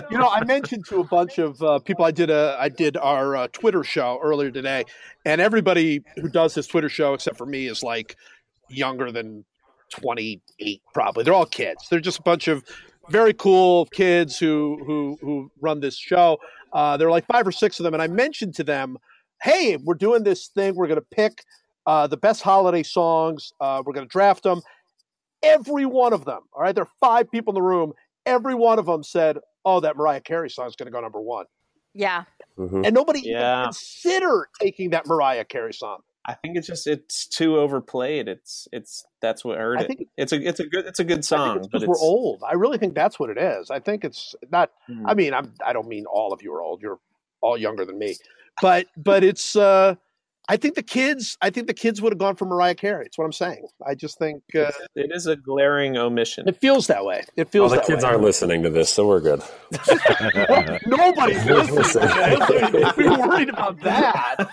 [0.10, 2.06] you know, I mentioned to a bunch of uh, people.
[2.06, 4.86] I did a, I did our uh, Twitter show earlier today,
[5.26, 8.15] and everybody who does this Twitter show, except for me, is like
[8.69, 9.45] younger than
[9.91, 10.81] twenty eight.
[10.94, 11.88] Probably, they're all kids.
[11.90, 12.64] They're just a bunch of
[13.10, 16.40] very cool kids who who who run this show.
[16.73, 18.98] Uh, there are like five or six of them, and I mentioned to them,
[19.41, 20.76] "Hey, we're doing this thing.
[20.76, 21.44] We're going to pick
[21.86, 23.52] uh, the best holiday songs.
[23.60, 24.61] Uh, we're going to draft them."
[25.41, 26.41] Every one of them.
[26.53, 27.94] All right, there are five people in the room
[28.26, 31.22] every one of them said, "Oh, that Mariah Carey song is going to go number
[31.22, 31.45] one,"
[31.94, 32.26] Yeah.
[32.57, 32.86] Mhm.
[32.86, 33.61] and nobody Yeah.
[33.61, 36.02] even considered taking that Mariah Carey song.
[36.30, 38.27] I think it's just it's too overplayed.
[38.27, 39.88] It's it's that's what hurt I it.
[39.88, 42.43] think- it's a it's a good it's a good song, but we're old.
[42.47, 43.72] I really think that's what it is.
[43.72, 44.69] I think it's not.
[44.88, 45.07] Hmm.
[45.07, 45.53] I mean, I'm.
[45.65, 46.84] I don't mean all of you are old.
[46.84, 46.99] You're
[47.41, 48.15] all younger than me,
[48.61, 49.56] but but it's.
[49.56, 49.95] uh
[50.49, 51.38] I think the kids.
[51.41, 53.05] I think the kids would have gone for Mariah Carey.
[53.05, 53.67] It's what I'm saying.
[53.85, 56.47] I just think uh, it is a glaring omission.
[56.47, 57.23] it feels that way.
[57.38, 57.69] It feels.
[57.69, 58.09] Well, feels the that kids way.
[58.09, 59.43] aren't listening to this, so we're good.
[60.88, 62.09] Nobody's listening.
[62.09, 64.49] Don't be worried about that.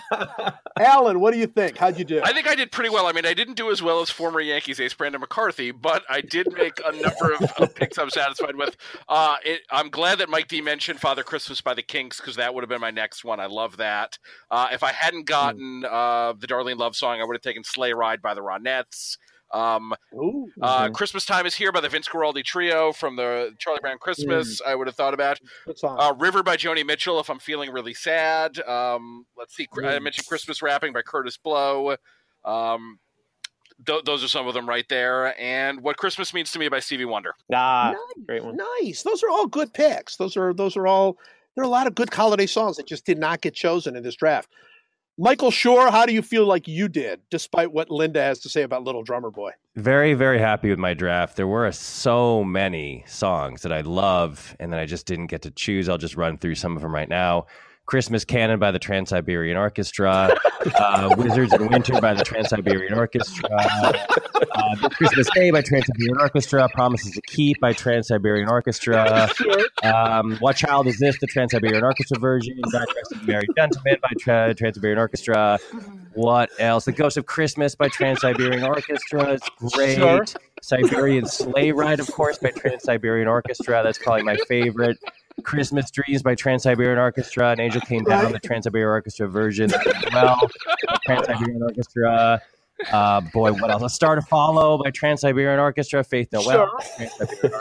[0.79, 1.77] Alan, what do you think?
[1.77, 2.21] How'd you do?
[2.23, 3.07] I think I did pretty well.
[3.07, 6.21] I mean, I didn't do as well as former Yankees ace Brandon McCarthy, but I
[6.21, 8.77] did make a number of, of picks I'm satisfied with.
[9.09, 12.53] Uh, it, I'm glad that Mike D mentioned Father Christmas by the Kinks because that
[12.53, 13.39] would have been my next one.
[13.39, 14.19] I love that.
[14.51, 17.93] Uh, if I hadn't gotten uh, the Darlene Love song, I would have taken Sleigh
[17.93, 19.17] Ride by the Ronettes.
[19.53, 20.47] Um, Ooh.
[20.61, 24.61] uh, Christmas Time is Here by the Vince Guaraldi Trio from the Charlie Brown Christmas.
[24.67, 25.39] I would have thought about
[25.83, 28.59] uh, River by Joni Mitchell if I'm feeling really sad.
[28.59, 29.67] Um, let's see.
[29.85, 31.95] I mentioned Christmas Wrapping by Kurtis Blow.
[32.43, 32.99] Um,
[33.85, 35.39] th- those are some of them right there.
[35.39, 37.33] And What Christmas Means to Me by Stevie Wonder.
[37.53, 38.25] ah, Nice.
[38.25, 38.57] great one.
[38.81, 39.03] Nice.
[39.03, 40.17] Those are all good picks.
[40.17, 41.17] Those are those are all.
[41.55, 44.03] There are a lot of good holiday songs that just did not get chosen in
[44.03, 44.49] this draft.
[45.19, 48.61] Michael Schur, how do you feel like you did, despite what Linda has to say
[48.61, 49.49] about Little Drummer Boy?
[49.75, 51.37] Very, very happy with my draft.
[51.37, 55.49] There were so many songs that I love and that I just didn't get to
[55.49, 55.89] choose.
[55.89, 57.47] I'll just run through some of them right now.
[57.87, 60.37] Christmas Canon by the Trans Siberian Orchestra,
[60.77, 65.85] uh, Wizards in Winter by the Trans Siberian Orchestra, uh, The Christmas Day by Trans
[65.85, 69.29] Siberian Orchestra, Promises to Keep by Trans Siberian Orchestra,
[69.83, 71.17] um, What Child Is This?
[71.21, 75.57] The Trans Siberian Orchestra version, Back Dressed as a Gentleman by Tra- Trans Siberian Orchestra.
[76.13, 76.83] What else?
[76.83, 79.33] The Ghost of Christmas by Trans Siberian Orchestra.
[79.33, 79.95] It's great.
[79.95, 80.25] Sure.
[80.61, 83.81] Siberian Sleigh Ride, of course, by Trans Siberian Orchestra.
[83.81, 84.97] That's probably my favorite.
[85.43, 87.51] Christmas Dreams by Trans Siberian Orchestra.
[87.51, 90.39] An Angel Came Down, the Trans Siberian Orchestra version as well.
[91.05, 92.41] Trans Siberian Orchestra.
[92.91, 93.81] Uh, boy, what else?
[93.83, 96.03] A Star to Follow by Trans Siberian Orchestra.
[96.03, 96.69] Faith Noel.
[96.97, 97.09] Sure.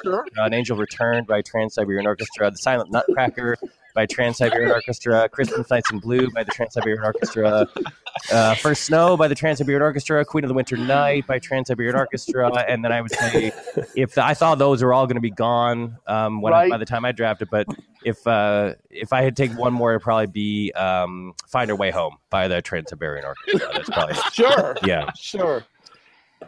[0.02, 0.26] Sure.
[0.36, 2.50] An Angel Returned by Trans Siberian Orchestra.
[2.50, 3.56] The Silent Nutcracker
[3.96, 5.28] by Trans Siberian Orchestra.
[5.28, 7.66] Christmas Nights in Blue by the Trans Siberian Orchestra.
[8.30, 10.24] Uh, First Snow by the Trans Siberian Orchestra.
[10.24, 12.50] Queen of the Winter Night by Trans Siberian Orchestra.
[12.68, 13.52] And then I would say,
[13.96, 16.76] if the, I thought those were all going to be gone um, when I, by
[16.76, 17.66] the time I drafted, but
[18.04, 21.90] if uh, if I had taken one more, it'd probably be um, "Find Our Way
[21.90, 23.68] Home" by the Trans Siberian Orchestra.
[23.72, 24.76] That's probably Sure.
[24.84, 25.10] yeah.
[25.18, 25.64] Sure.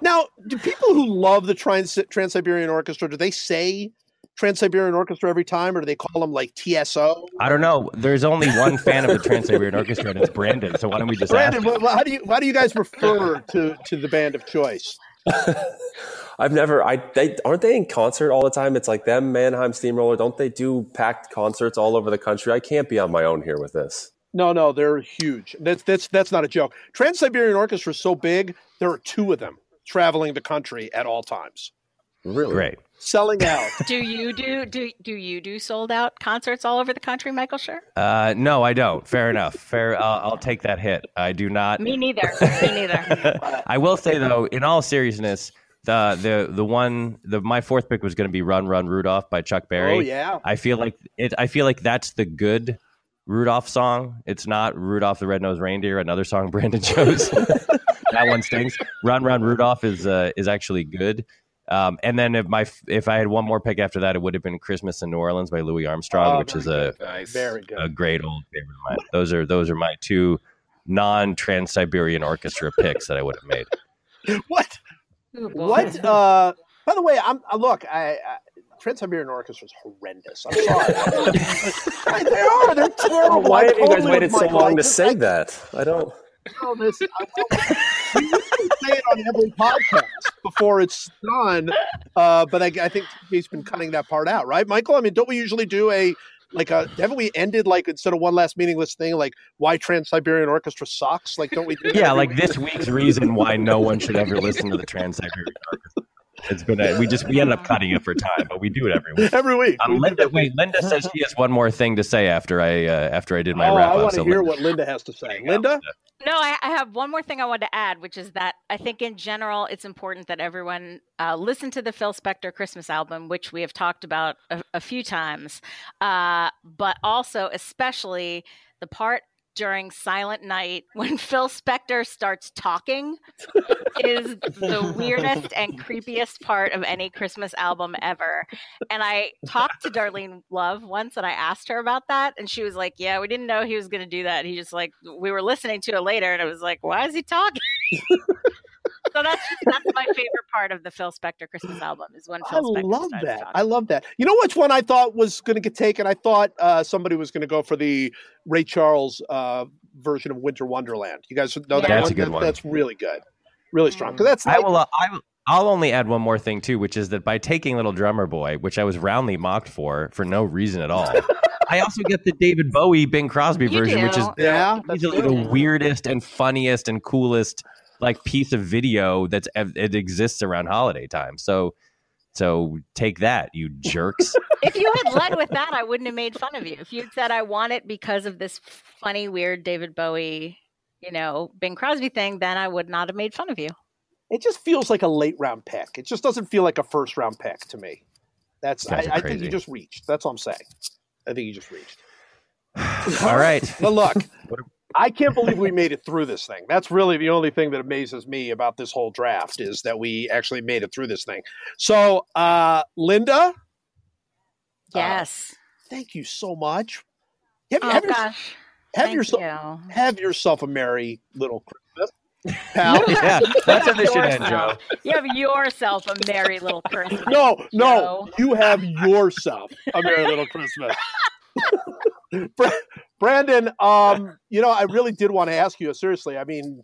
[0.02, 1.98] Now, do people who love the Trans
[2.32, 3.90] Siberian Orchestra do they say
[4.38, 7.26] Trans Siberian Orchestra every time, or do they call them like TSO?
[7.40, 7.90] I don't know.
[7.94, 10.78] There's only one fan of the Trans Siberian Orchestra, and it's Brandon.
[10.78, 11.52] So why don't we just ask?
[11.60, 14.34] Brandon, wh- wh- how do you how do you guys refer to to the band
[14.36, 14.96] of choice?
[16.38, 16.84] I've never.
[16.84, 18.76] I they aren't they in concert all the time?
[18.76, 20.16] It's like them, Mannheim Steamroller.
[20.16, 22.52] Don't they do packed concerts all over the country?
[22.52, 24.12] I can't be on my own here with this.
[24.32, 25.56] No, no, they're huge.
[25.58, 26.74] That's that's that's not a joke.
[26.92, 28.54] Trans Siberian Orchestra is so big.
[28.78, 31.72] There are two of them traveling the country at all times,
[32.24, 32.52] Really?
[32.52, 32.78] Great.
[32.98, 33.70] Selling out.
[33.86, 37.58] do you do do do you do sold out concerts all over the country, Michael?
[37.58, 37.80] Sure.
[37.96, 39.06] Uh, no, I don't.
[39.06, 39.54] Fair enough.
[39.54, 40.00] Fair.
[40.00, 41.04] I'll, I'll take that hit.
[41.16, 41.80] I do not.
[41.80, 42.30] Me neither.
[42.40, 43.62] Me neither.
[43.66, 45.52] I will say though, in all seriousness,
[45.84, 49.30] the the the one the my fourth pick was going to be "Run Run Rudolph"
[49.30, 49.96] by Chuck Berry.
[49.96, 51.32] Oh yeah, I feel like it.
[51.38, 52.78] I feel like that's the good
[53.26, 54.22] Rudolph song.
[54.26, 57.30] It's not Rudolph the Red-Nosed Reindeer, another song Brandon chose.
[57.30, 58.76] that one stinks.
[59.04, 61.24] Run Run Rudolph is uh, is actually good.
[61.68, 64.34] Um, and then if my if I had one more pick after that, it would
[64.34, 67.30] have been "Christmas in New Orleans" by Louis Armstrong, Oh, which is a Nice.
[67.32, 67.78] very good.
[67.78, 69.06] a great old favorite of mine.
[69.12, 70.38] Those are those are my two
[70.86, 73.66] non Trans Siberian Orchestra picks that I would have made.
[74.48, 74.78] what?
[75.32, 76.04] What?
[76.04, 76.52] Uh,
[76.86, 77.84] by the way, I'm uh, look.
[77.84, 78.38] I, I
[78.80, 80.46] Trans Siberian Orchestra is horrendous.
[80.46, 82.22] I'm sorry.
[82.24, 82.74] they are.
[82.74, 83.42] They're terrible.
[83.42, 85.60] Why have you guys waited so long I to say that?
[85.76, 86.10] I don't.
[86.62, 86.96] know this.
[87.02, 87.26] I
[88.14, 88.40] we usually
[88.82, 90.04] say it on every podcast
[90.58, 91.70] before it's done,
[92.16, 94.96] uh, but I, I think he's been cutting that part out, right, Michael?
[94.96, 96.14] I mean, don't we usually do a
[96.52, 96.88] like a?
[96.96, 100.86] Haven't we ended like instead of one last meaningless thing like why Trans Siberian Orchestra
[100.86, 101.38] sucks?
[101.38, 101.76] Like, don't we?
[101.76, 102.38] Do Yeah, like week?
[102.38, 106.02] this week's reason why no one should ever listen to the Trans Siberian Orchestra.
[106.50, 108.86] It's been a, we just we ended up cutting it for time, but we do
[108.86, 109.32] it every week.
[109.32, 109.76] every week.
[109.84, 113.08] Um, Linda, wait, Linda says she has one more thing to say after I uh,
[113.10, 113.98] after I did my oh, wrap I up.
[114.02, 115.40] want to So hear Linda, what Linda has to say.
[115.40, 115.52] there.
[115.52, 115.80] Linda,
[116.26, 118.76] No, I, I have one more thing I want to add, which is that I
[118.76, 123.28] think in general it's important that everyone uh, listen to the Phil Spector Christmas album,
[123.28, 125.60] which we have talked about a, a few times,
[126.00, 128.44] uh, but also especially
[128.80, 129.22] the part
[129.58, 133.16] during Silent Night when Phil Spector starts talking
[133.98, 138.46] is the weirdest and creepiest part of any Christmas album ever.
[138.88, 142.34] And I talked to Darlene Love once and I asked her about that.
[142.38, 144.44] And she was like, Yeah, we didn't know he was going to do that.
[144.44, 147.14] He just like, we were listening to it later and it was like, Why is
[147.14, 147.60] he talking?
[149.12, 152.50] so that's that's my favorite part of the Phil Spector Christmas album is when I
[152.50, 153.38] Phil Spector I love that.
[153.40, 153.52] talking.
[153.54, 154.04] I love that.
[154.18, 156.06] You know which one I thought was going to get taken?
[156.06, 158.12] I thought uh, somebody was going to go for the
[158.46, 159.64] Ray Charles uh,
[160.00, 161.24] version of Winter Wonderland.
[161.30, 161.94] You guys know that Yeah.
[161.96, 162.12] That's one?
[162.12, 162.42] a good That- one.
[162.42, 163.20] That's really good,
[163.72, 164.10] really strong.
[164.12, 164.16] Mm.
[164.18, 164.76] Because that's I will.
[164.76, 165.20] Uh, I will.
[165.50, 168.56] I'll only add one more thing too, which is that by taking Little Drummer Boy,
[168.58, 171.10] which I was roundly mocked for for no reason at all,
[171.70, 175.22] I also get the David Bowie Bing Crosby You version, which is yeah, that's easily
[175.22, 177.62] the weirdest and funniest and coolest
[178.00, 181.38] like piece of video that's it exists around holiday time.
[181.38, 181.74] So
[182.34, 184.34] so take that, you jerks.
[184.62, 186.76] if you had led with that, I wouldn't have made fun of you.
[186.78, 188.60] If you had said I want it because of this
[189.00, 190.58] funny, weird David Bowie,
[191.00, 193.70] you know, Bing Crosby thing, then I would not have made fun of you.
[194.30, 195.96] It just feels like a late round pick.
[195.96, 198.04] It just doesn't feel like a first round pick to me.
[198.60, 200.06] That's I, I think you just reached.
[200.06, 200.56] That's all I'm saying.
[201.26, 201.98] I think you just reached.
[203.22, 203.62] All right.
[203.80, 204.16] But look,
[204.48, 204.60] What
[205.00, 206.64] I can't believe we made it through this thing.
[206.68, 210.28] That's really the only thing that amazes me about this whole draft is that we
[210.28, 211.40] actually made it through this thing.
[211.78, 213.54] So, uh, Linda,
[214.94, 215.54] Yes.
[215.88, 217.04] thank you so much.
[217.70, 218.54] Have, oh have, your- gosh.
[218.96, 219.80] have yourself you.
[219.92, 221.62] have yourself a merry little
[221.94, 222.10] Christmas,
[222.74, 223.02] pal.
[223.08, 224.72] yeah, that's how this should end, Joe.
[225.04, 227.22] You have yourself a merry little Christmas.
[227.28, 228.28] No, no, Joe.
[228.38, 230.96] you have yourself a merry little Christmas.
[233.18, 236.36] Bra- Brandon, um, you know, I really did want to ask you seriously.
[236.36, 236.82] I mean,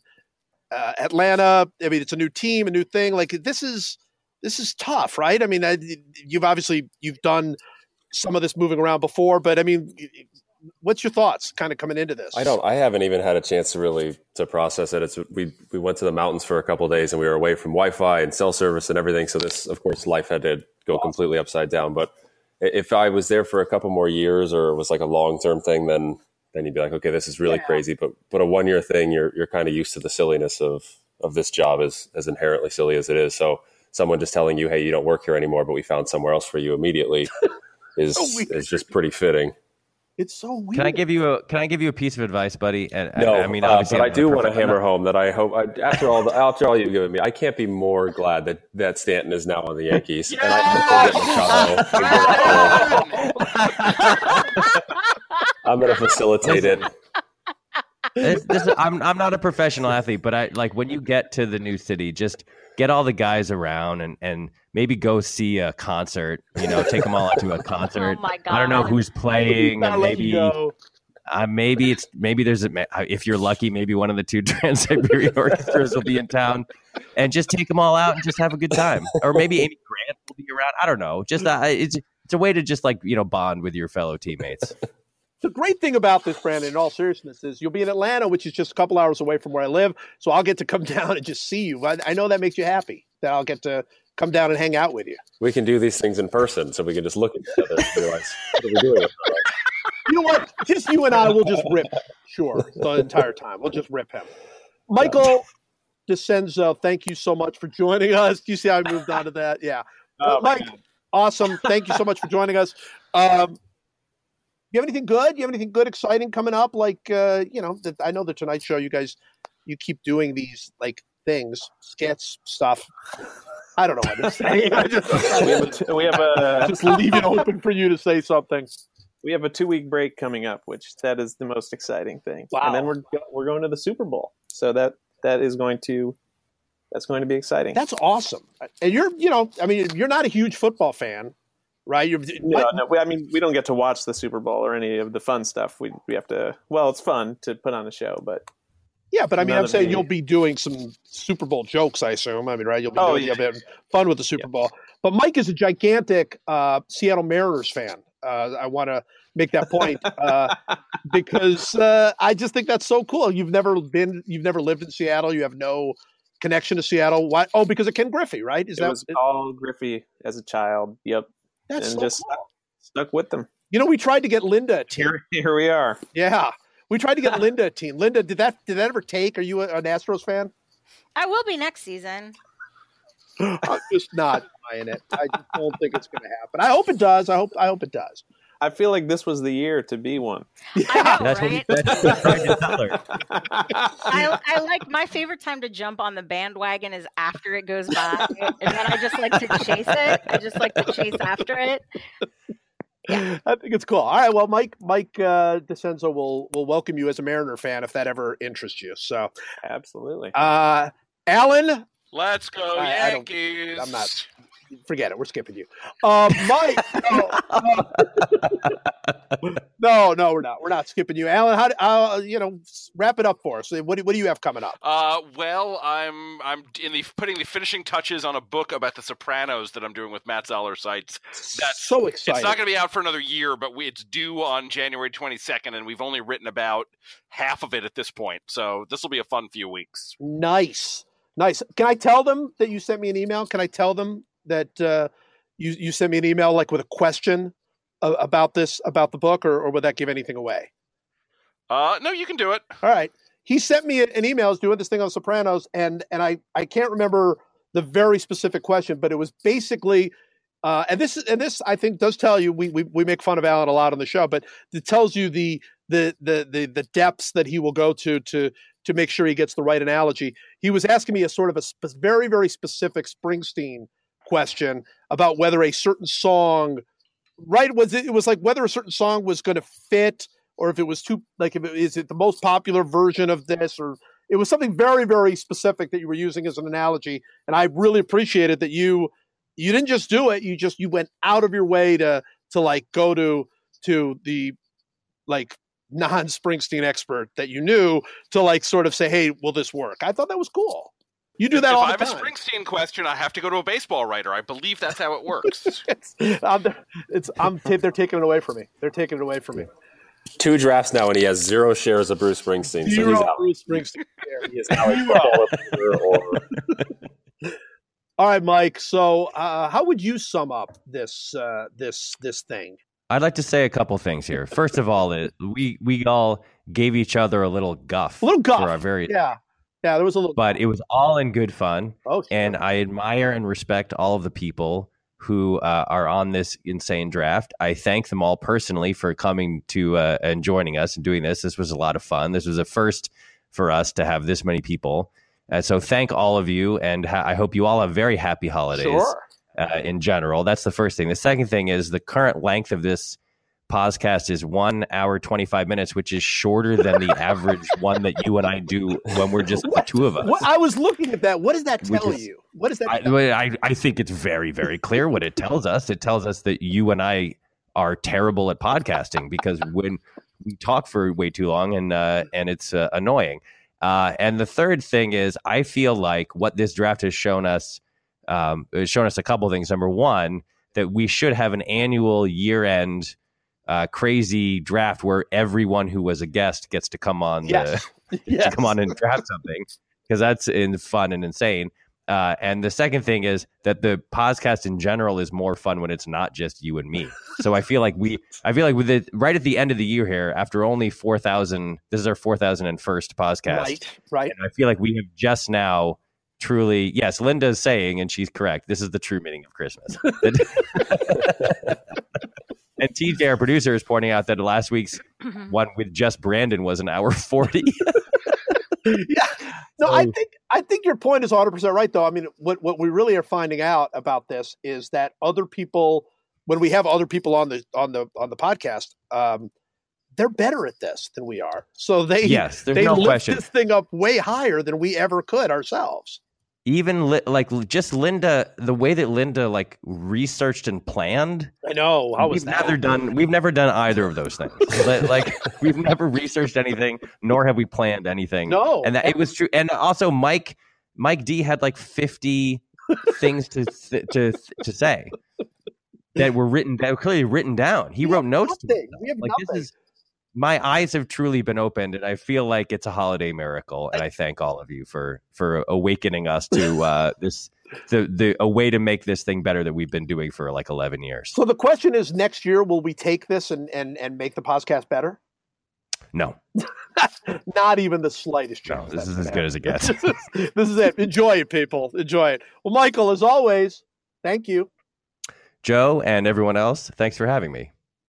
[0.71, 1.69] uh, Atlanta.
[1.83, 3.15] I mean, it's a new team, a new thing.
[3.15, 3.99] Like this is
[4.43, 5.43] this is tough, right?
[5.43, 5.79] I mean, I,
[6.27, 7.57] you've obviously you've done
[8.13, 9.93] some of this moving around before, but I mean,
[10.81, 12.37] what's your thoughts, kind of coming into this?
[12.37, 12.65] I don't.
[12.65, 15.03] I haven't even had a chance to really to process it.
[15.03, 17.35] It's we we went to the mountains for a couple of days and we were
[17.35, 19.29] away from Wi-Fi and cell service and everything.
[19.29, 21.95] So this, of course, life had to go completely upside down.
[21.95, 22.13] But
[22.61, 25.39] if I was there for a couple more years or it was like a long
[25.41, 26.19] term thing, then
[26.55, 27.65] then you'd be like, okay, this is really Yeah.
[27.67, 27.95] crazy.
[27.95, 30.83] But but a one year thing, you're you're kind of used to the silliness of
[31.23, 33.35] of this job as as inherently silly as it is.
[33.35, 33.61] So
[33.93, 36.47] someone just telling you, hey, you don't work here anymore, but we found somewhere else
[36.47, 37.29] for you immediately.
[37.97, 38.19] Is
[38.51, 39.53] is just pretty fitting.
[40.17, 40.77] It's so weird.
[40.79, 42.89] Can I give you a Can I give you a piece of advice, buddy?
[42.93, 45.03] And No, I, I mean, uh, obviously, but I do want to hammer not- home
[45.05, 47.67] that I hope I, after all the after all you've given me, I can't be
[47.67, 50.31] more glad that that Stanton is now on the Yankees.
[50.33, 51.85] And I hope we'll get
[53.35, 54.83] Machado.
[55.65, 56.81] I'm going to facilitate it.
[58.15, 61.47] This, this, I'm I'm not a professional athlete, but I like when you get to
[61.47, 62.45] the new city, just
[62.77, 66.45] get all the guys around and and maybe go see a concert.
[66.61, 68.19] You know, take them all out to a concert.
[68.19, 68.55] Oh my god.
[68.55, 72.71] I don't know who's playing, and maybe uh, maybe it's maybe there's a
[73.11, 76.67] if you're lucky, maybe one of the two Trans Siberian orchestras will be in town,
[77.17, 79.05] and just take them all out and just have a good time.
[79.23, 80.73] Or maybe Amy Grant will be around.
[80.83, 81.25] I don't know.
[81.27, 84.17] Just uh, it's it's a way to just like you know bond with your fellow
[84.17, 84.75] teammates.
[85.43, 88.47] the great thing about this, Brandon, in all seriousness, is you'll be in Atlanta, which
[88.47, 89.95] is just a couple hours away from where I live.
[90.19, 91.85] So I'll get to come down and just see you.
[91.87, 93.85] I, I know that makes you happy that I'll get to
[94.17, 95.17] come down and hang out with you.
[95.41, 97.83] We can do these things in person, so we can just look at each other
[97.83, 98.95] and realize what are we doing.
[98.95, 99.45] with our lives?
[100.11, 100.53] You know what?
[100.67, 101.87] Just you and I will just rip.
[102.27, 104.21] Sure, the entire time we'll just rip him.
[104.87, 105.47] Michael
[106.11, 108.41] DiCenzo, thank you so much for joining us.
[108.41, 109.63] Do you see how I moved on to that?
[109.63, 109.83] Yeah.
[110.21, 110.79] Oh, Mike, man.
[111.13, 111.59] awesome.
[111.65, 112.75] Thank you so much for joining us.
[113.15, 113.57] Um,
[114.73, 115.37] you have anything good?
[115.39, 116.75] You have anything good, exciting coming up?
[116.75, 118.77] Like, uh, you know, that I know the Tonight Show.
[118.77, 119.17] You guys,
[119.65, 122.85] you keep doing these like things, skits, stuff.
[123.77, 124.71] I don't know what to say.
[124.73, 125.13] I just,
[125.45, 128.21] we have a, t- we have a just leave it open for you to say
[128.21, 128.67] something.
[129.23, 132.47] we have a two week break coming up, which that is the most exciting thing.
[132.53, 132.63] Wow.
[132.65, 133.03] And then we're
[133.33, 136.15] we're going to the Super Bowl, so that that is going to
[136.95, 137.75] that's going to be exciting.
[137.75, 138.47] That's awesome.
[138.81, 141.35] And you're, you know, I mean, you're not a huge football fan,
[141.87, 142.09] right?
[142.09, 144.75] You're, no, no, we, I mean we don't get to watch the Super Bowl or
[144.75, 145.81] any of the fun stuff.
[145.81, 146.55] We we have to.
[146.69, 148.49] Well, it's fun to put on a show, but
[149.15, 152.49] yeah, but I mean, I'm saying you'll be doing some Super Bowl jokes, I assume.
[152.49, 152.83] I mean, right?
[152.83, 153.27] You'll be Oh, doing, yeah.
[153.29, 153.61] you'll be having
[153.93, 154.71] fun with the Super Bowl.
[155.03, 157.97] But Mike is a gigantic uh, Seattle Mariners fan.
[158.25, 159.05] Uh, I want to
[159.37, 160.53] make that point uh,
[161.13, 163.31] because uh, I just think that's so cool.
[163.31, 165.33] You've never been, you've never lived in Seattle.
[165.33, 165.95] You have no
[166.41, 167.29] connection to Seattle.
[167.29, 167.47] Why?
[167.55, 168.69] Oh, because of Ken Griffey, right?
[168.69, 170.97] Is it that was Paul Griffey as a child.
[171.05, 171.29] Yep,
[171.69, 172.51] that's and so just cool.
[172.81, 173.47] stuck with them.
[173.71, 174.85] You know, we tried to get Linda.
[174.91, 176.01] Here here we are.
[176.15, 176.51] Yeah,
[176.95, 177.99] we tried to get Linda a team.
[177.99, 179.37] Linda, did that did that ever take?
[179.37, 180.53] Are you a- an Astros fan?
[181.17, 182.35] I will be next season.
[183.41, 185.03] I'm just not buying it.
[185.13, 186.61] I just don't think it's going to happen.
[186.61, 187.29] I hope it does.
[187.29, 188.23] I hope I hope it does.
[188.61, 190.45] I feel like this was the year to be one.
[190.89, 191.67] I know, right?
[191.69, 193.01] we, that's what we tried to tell her.
[193.29, 197.93] I, I like my favorite time to jump on the bandwagon is after it goes
[197.93, 200.21] by, and then I just like to chase it.
[200.29, 201.83] I just like to chase after it.
[203.09, 203.99] I think it's cool.
[203.99, 204.33] All right.
[204.33, 208.07] Well, Mike Mike uh, DiCenzo will will welcome you as a Mariner fan if that
[208.07, 208.95] ever interests you.
[208.97, 209.31] So,
[209.63, 210.31] Absolutely.
[210.35, 210.91] uh,
[211.27, 213.79] Alan, Let's go I- I Yankees.
[213.81, 214.27] I'm not-
[214.87, 215.19] forget it.
[215.19, 215.67] We're skipping you.
[216.03, 216.79] Um, Mike.
[217.03, 217.85] No, uh,
[219.81, 220.63] no, no, we're not.
[220.63, 221.59] We're not skipping you, Alan.
[221.59, 221.69] How?
[221.69, 222.59] do- Uh, you know,
[222.97, 223.71] wrap it up for us.
[223.71, 224.79] What do, what do you have coming up?
[224.83, 229.03] Uh, well, I'm I'm in the putting the finishing touches on a book about the
[229.03, 231.19] Sopranos that I'm doing with Matt Zoller Seitz.
[231.59, 232.39] That's- so exciting.
[232.39, 235.11] It's not going to be out for another year, but we, it's due on January
[235.11, 236.87] 22nd, and we've only written about
[237.29, 238.43] half of it at this point.
[238.47, 240.17] So this will be a fun few weeks.
[240.21, 241.05] Nice,
[241.37, 241.63] nice.
[241.77, 243.47] Can I tell them that you sent me an email?
[243.47, 245.09] Can I tell them that uh,
[245.59, 247.53] you you sent me an email like with a question
[248.03, 250.71] about this about the book, or, or would that give anything away?
[251.71, 252.63] Uh, no, you can do it.
[252.83, 253.11] All right.
[253.45, 254.47] He sent me an email.
[254.47, 257.39] I was doing this thing on Sopranos, and and I I can't remember
[257.73, 260.13] the very specific question, but it was basically.
[260.63, 263.37] Uh, and this and this I think does tell you we, we we make fun
[263.37, 266.65] of Alan a lot on the show, but it tells you the the the the
[266.65, 268.51] the depths that he will go to to
[268.87, 270.35] to make sure he gets the right analogy.
[270.61, 273.89] He was asking me a sort of a spe- very very specific Springsteen
[274.25, 276.79] question about whether a certain song,
[277.47, 277.75] right?
[277.75, 278.07] Was it?
[278.07, 281.03] It was like whether a certain song was going to fit, or if it was
[281.03, 283.97] too like if it, is it the most popular version of this, or
[284.31, 287.23] it was something very very specific that you were using as an analogy.
[287.47, 289.09] And I really appreciated that you
[289.57, 292.23] you didn't just do it; you just you went out of your way to
[292.53, 293.49] to like go to
[293.85, 294.53] to the
[295.27, 295.57] like
[295.91, 299.99] non Springsteen expert that you knew to like sort of say, "Hey, will this work?"
[300.03, 300.94] I thought that was cool.
[301.39, 302.17] You do that if all I have time.
[302.17, 304.33] a Springsteen question, I have to go to a baseball writer.
[304.33, 305.83] I believe that's how it works.
[305.89, 306.65] it's, I'm,
[307.09, 308.69] it's, I'm, ta- they're taking it away from me.
[308.81, 309.65] They're taking it away from me.
[310.39, 312.89] Two drafts now, and he has zero shares of Bruce Springsteen.
[312.89, 313.37] So he's out.
[313.39, 314.05] Bruce Springsteen.
[314.51, 317.51] He is now a football reporter or
[318.19, 318.79] All right, Mike.
[318.79, 322.77] So, uh, how would you sum up this uh, this this thing?
[323.11, 324.47] I'd like to say a couple things here.
[324.47, 328.41] First of all, it, we we all gave each other a little guff, A little
[328.41, 328.61] guff.
[328.61, 329.37] for our very, Yeah,
[329.85, 329.97] yeah.
[329.97, 330.35] There was a little.
[330.35, 331.95] but it was all in good fun.
[332.07, 332.29] oh, sure.
[332.31, 337.09] and I admire and respect all of the people who uh, are on this insane
[337.09, 337.55] draft.
[337.59, 341.43] I thank them all personally for coming to uh, and joining us and doing this.
[341.43, 342.33] This was a lot of fun.
[342.33, 343.11] This was a first
[343.51, 345.13] for us to have this many people.
[345.51, 348.49] Uh, so thank all of you, and ha- I hope you all have very happy
[348.49, 349.23] holidays sure.
[349.59, 350.45] uh, in general.
[350.45, 351.09] That's the first thing.
[351.09, 353.17] The second thing is the current length of this
[353.71, 358.37] podcast is one hour 25 minutes which is shorter than the average one that you
[358.39, 361.23] and i do when we're just the two of us What, I was looking at
[361.23, 361.41] that.
[361.41, 362.39] What does that tell just- you?
[362.53, 362.89] What does that?
[362.89, 365.91] I, I, I think it's very, very clear what it tells us.
[365.91, 367.35] It tells us that you and I
[367.75, 369.99] are terrible at podcasting because when
[370.45, 373.41] we talk for way too long and uh, and it's uh, annoying.
[373.83, 377.81] Uh, and the third thing is, I feel like what this draft has shown us
[378.29, 379.69] um, has shown us a couple things.
[379.71, 380.43] Number one,
[380.75, 383.17] that we should have an annual year end
[383.69, 387.87] uh, crazy draft where everyone who was a guest gets to come on Yes.
[388.11, 388.45] the yes.
[388.51, 389.65] to come on and draft something
[390.07, 391.71] because that's in fun and insane.
[392.07, 395.91] Uh, and the second thing is that the podcast in general is more fun when
[395.91, 397.09] it's not just you and me.
[397.41, 399.79] So I feel like we, I feel like with it right at the end of
[399.79, 403.57] the year here, after only four thousand, this is our four thousand and first podcast,
[403.57, 404.01] Right.
[404.11, 404.31] Right.
[404.37, 405.99] and I feel like we have just now
[406.41, 408.69] truly, yes, Linda's saying, and she's correct.
[408.69, 409.97] This is the true meaning of Christmas.
[412.85, 414.99] and TJ, our producer, is pointing out that last week's
[415.51, 417.63] one with just Brandon was an hour forty.
[418.87, 419.27] yeah.
[419.79, 421.93] No, I So- think I think your point is 100 percent right.
[421.93, 425.47] Though I mean, what what we really are finding out about this is that other
[425.47, 426.07] people,
[426.47, 429.51] when we have other people on the on the on the podcast, um,
[430.17, 431.67] they're better at this than we are.
[431.73, 433.35] So they yes, there's they no lift question.
[433.37, 436.21] this thing up way higher than we ever could ourselves.
[436.67, 441.51] Even li- like just Linda, the way that Linda like researched and planned.
[441.69, 442.15] I know.
[442.17, 442.65] How was we've that?
[442.67, 443.15] never done.
[443.15, 444.53] We've never done either of those things.
[444.87, 445.33] Like
[445.63, 448.49] we've never researched anything, nor have we planned anything.
[448.49, 448.83] No.
[448.85, 449.49] and that it was true.
[449.53, 450.57] And also, Mike
[450.97, 452.61] Mike D had like fifty
[453.15, 454.33] things to th- to
[454.63, 455.11] to say
[456.15, 457.93] that were written that were clearly written down.
[457.93, 458.57] He We wrote notes.
[458.59, 458.67] to
[459.01, 459.47] We have like nothing.
[459.55, 459.73] this is
[460.35, 464.03] my eyes have truly been opened and i feel like it's a holiday miracle and
[464.03, 467.51] i thank all of you for for awakening us to uh this
[467.89, 470.69] the the a way to make this thing better that we've been doing for like
[470.71, 474.19] 11 years So the question is, next year will we take this and and and
[474.19, 475.21] make the podcast better?
[476.13, 476.37] no
[477.57, 478.93] Not even the slightest no chance.
[478.93, 479.87] this is as good as it gets
[480.35, 480.97] this is it.
[480.99, 481.91] Enjoy it, people.
[481.97, 482.43] Enjoy it.
[482.63, 483.83] Well, Michael, as always,
[484.23, 484.71] thank you.
[485.63, 487.73] joe and everyone else thanks for having me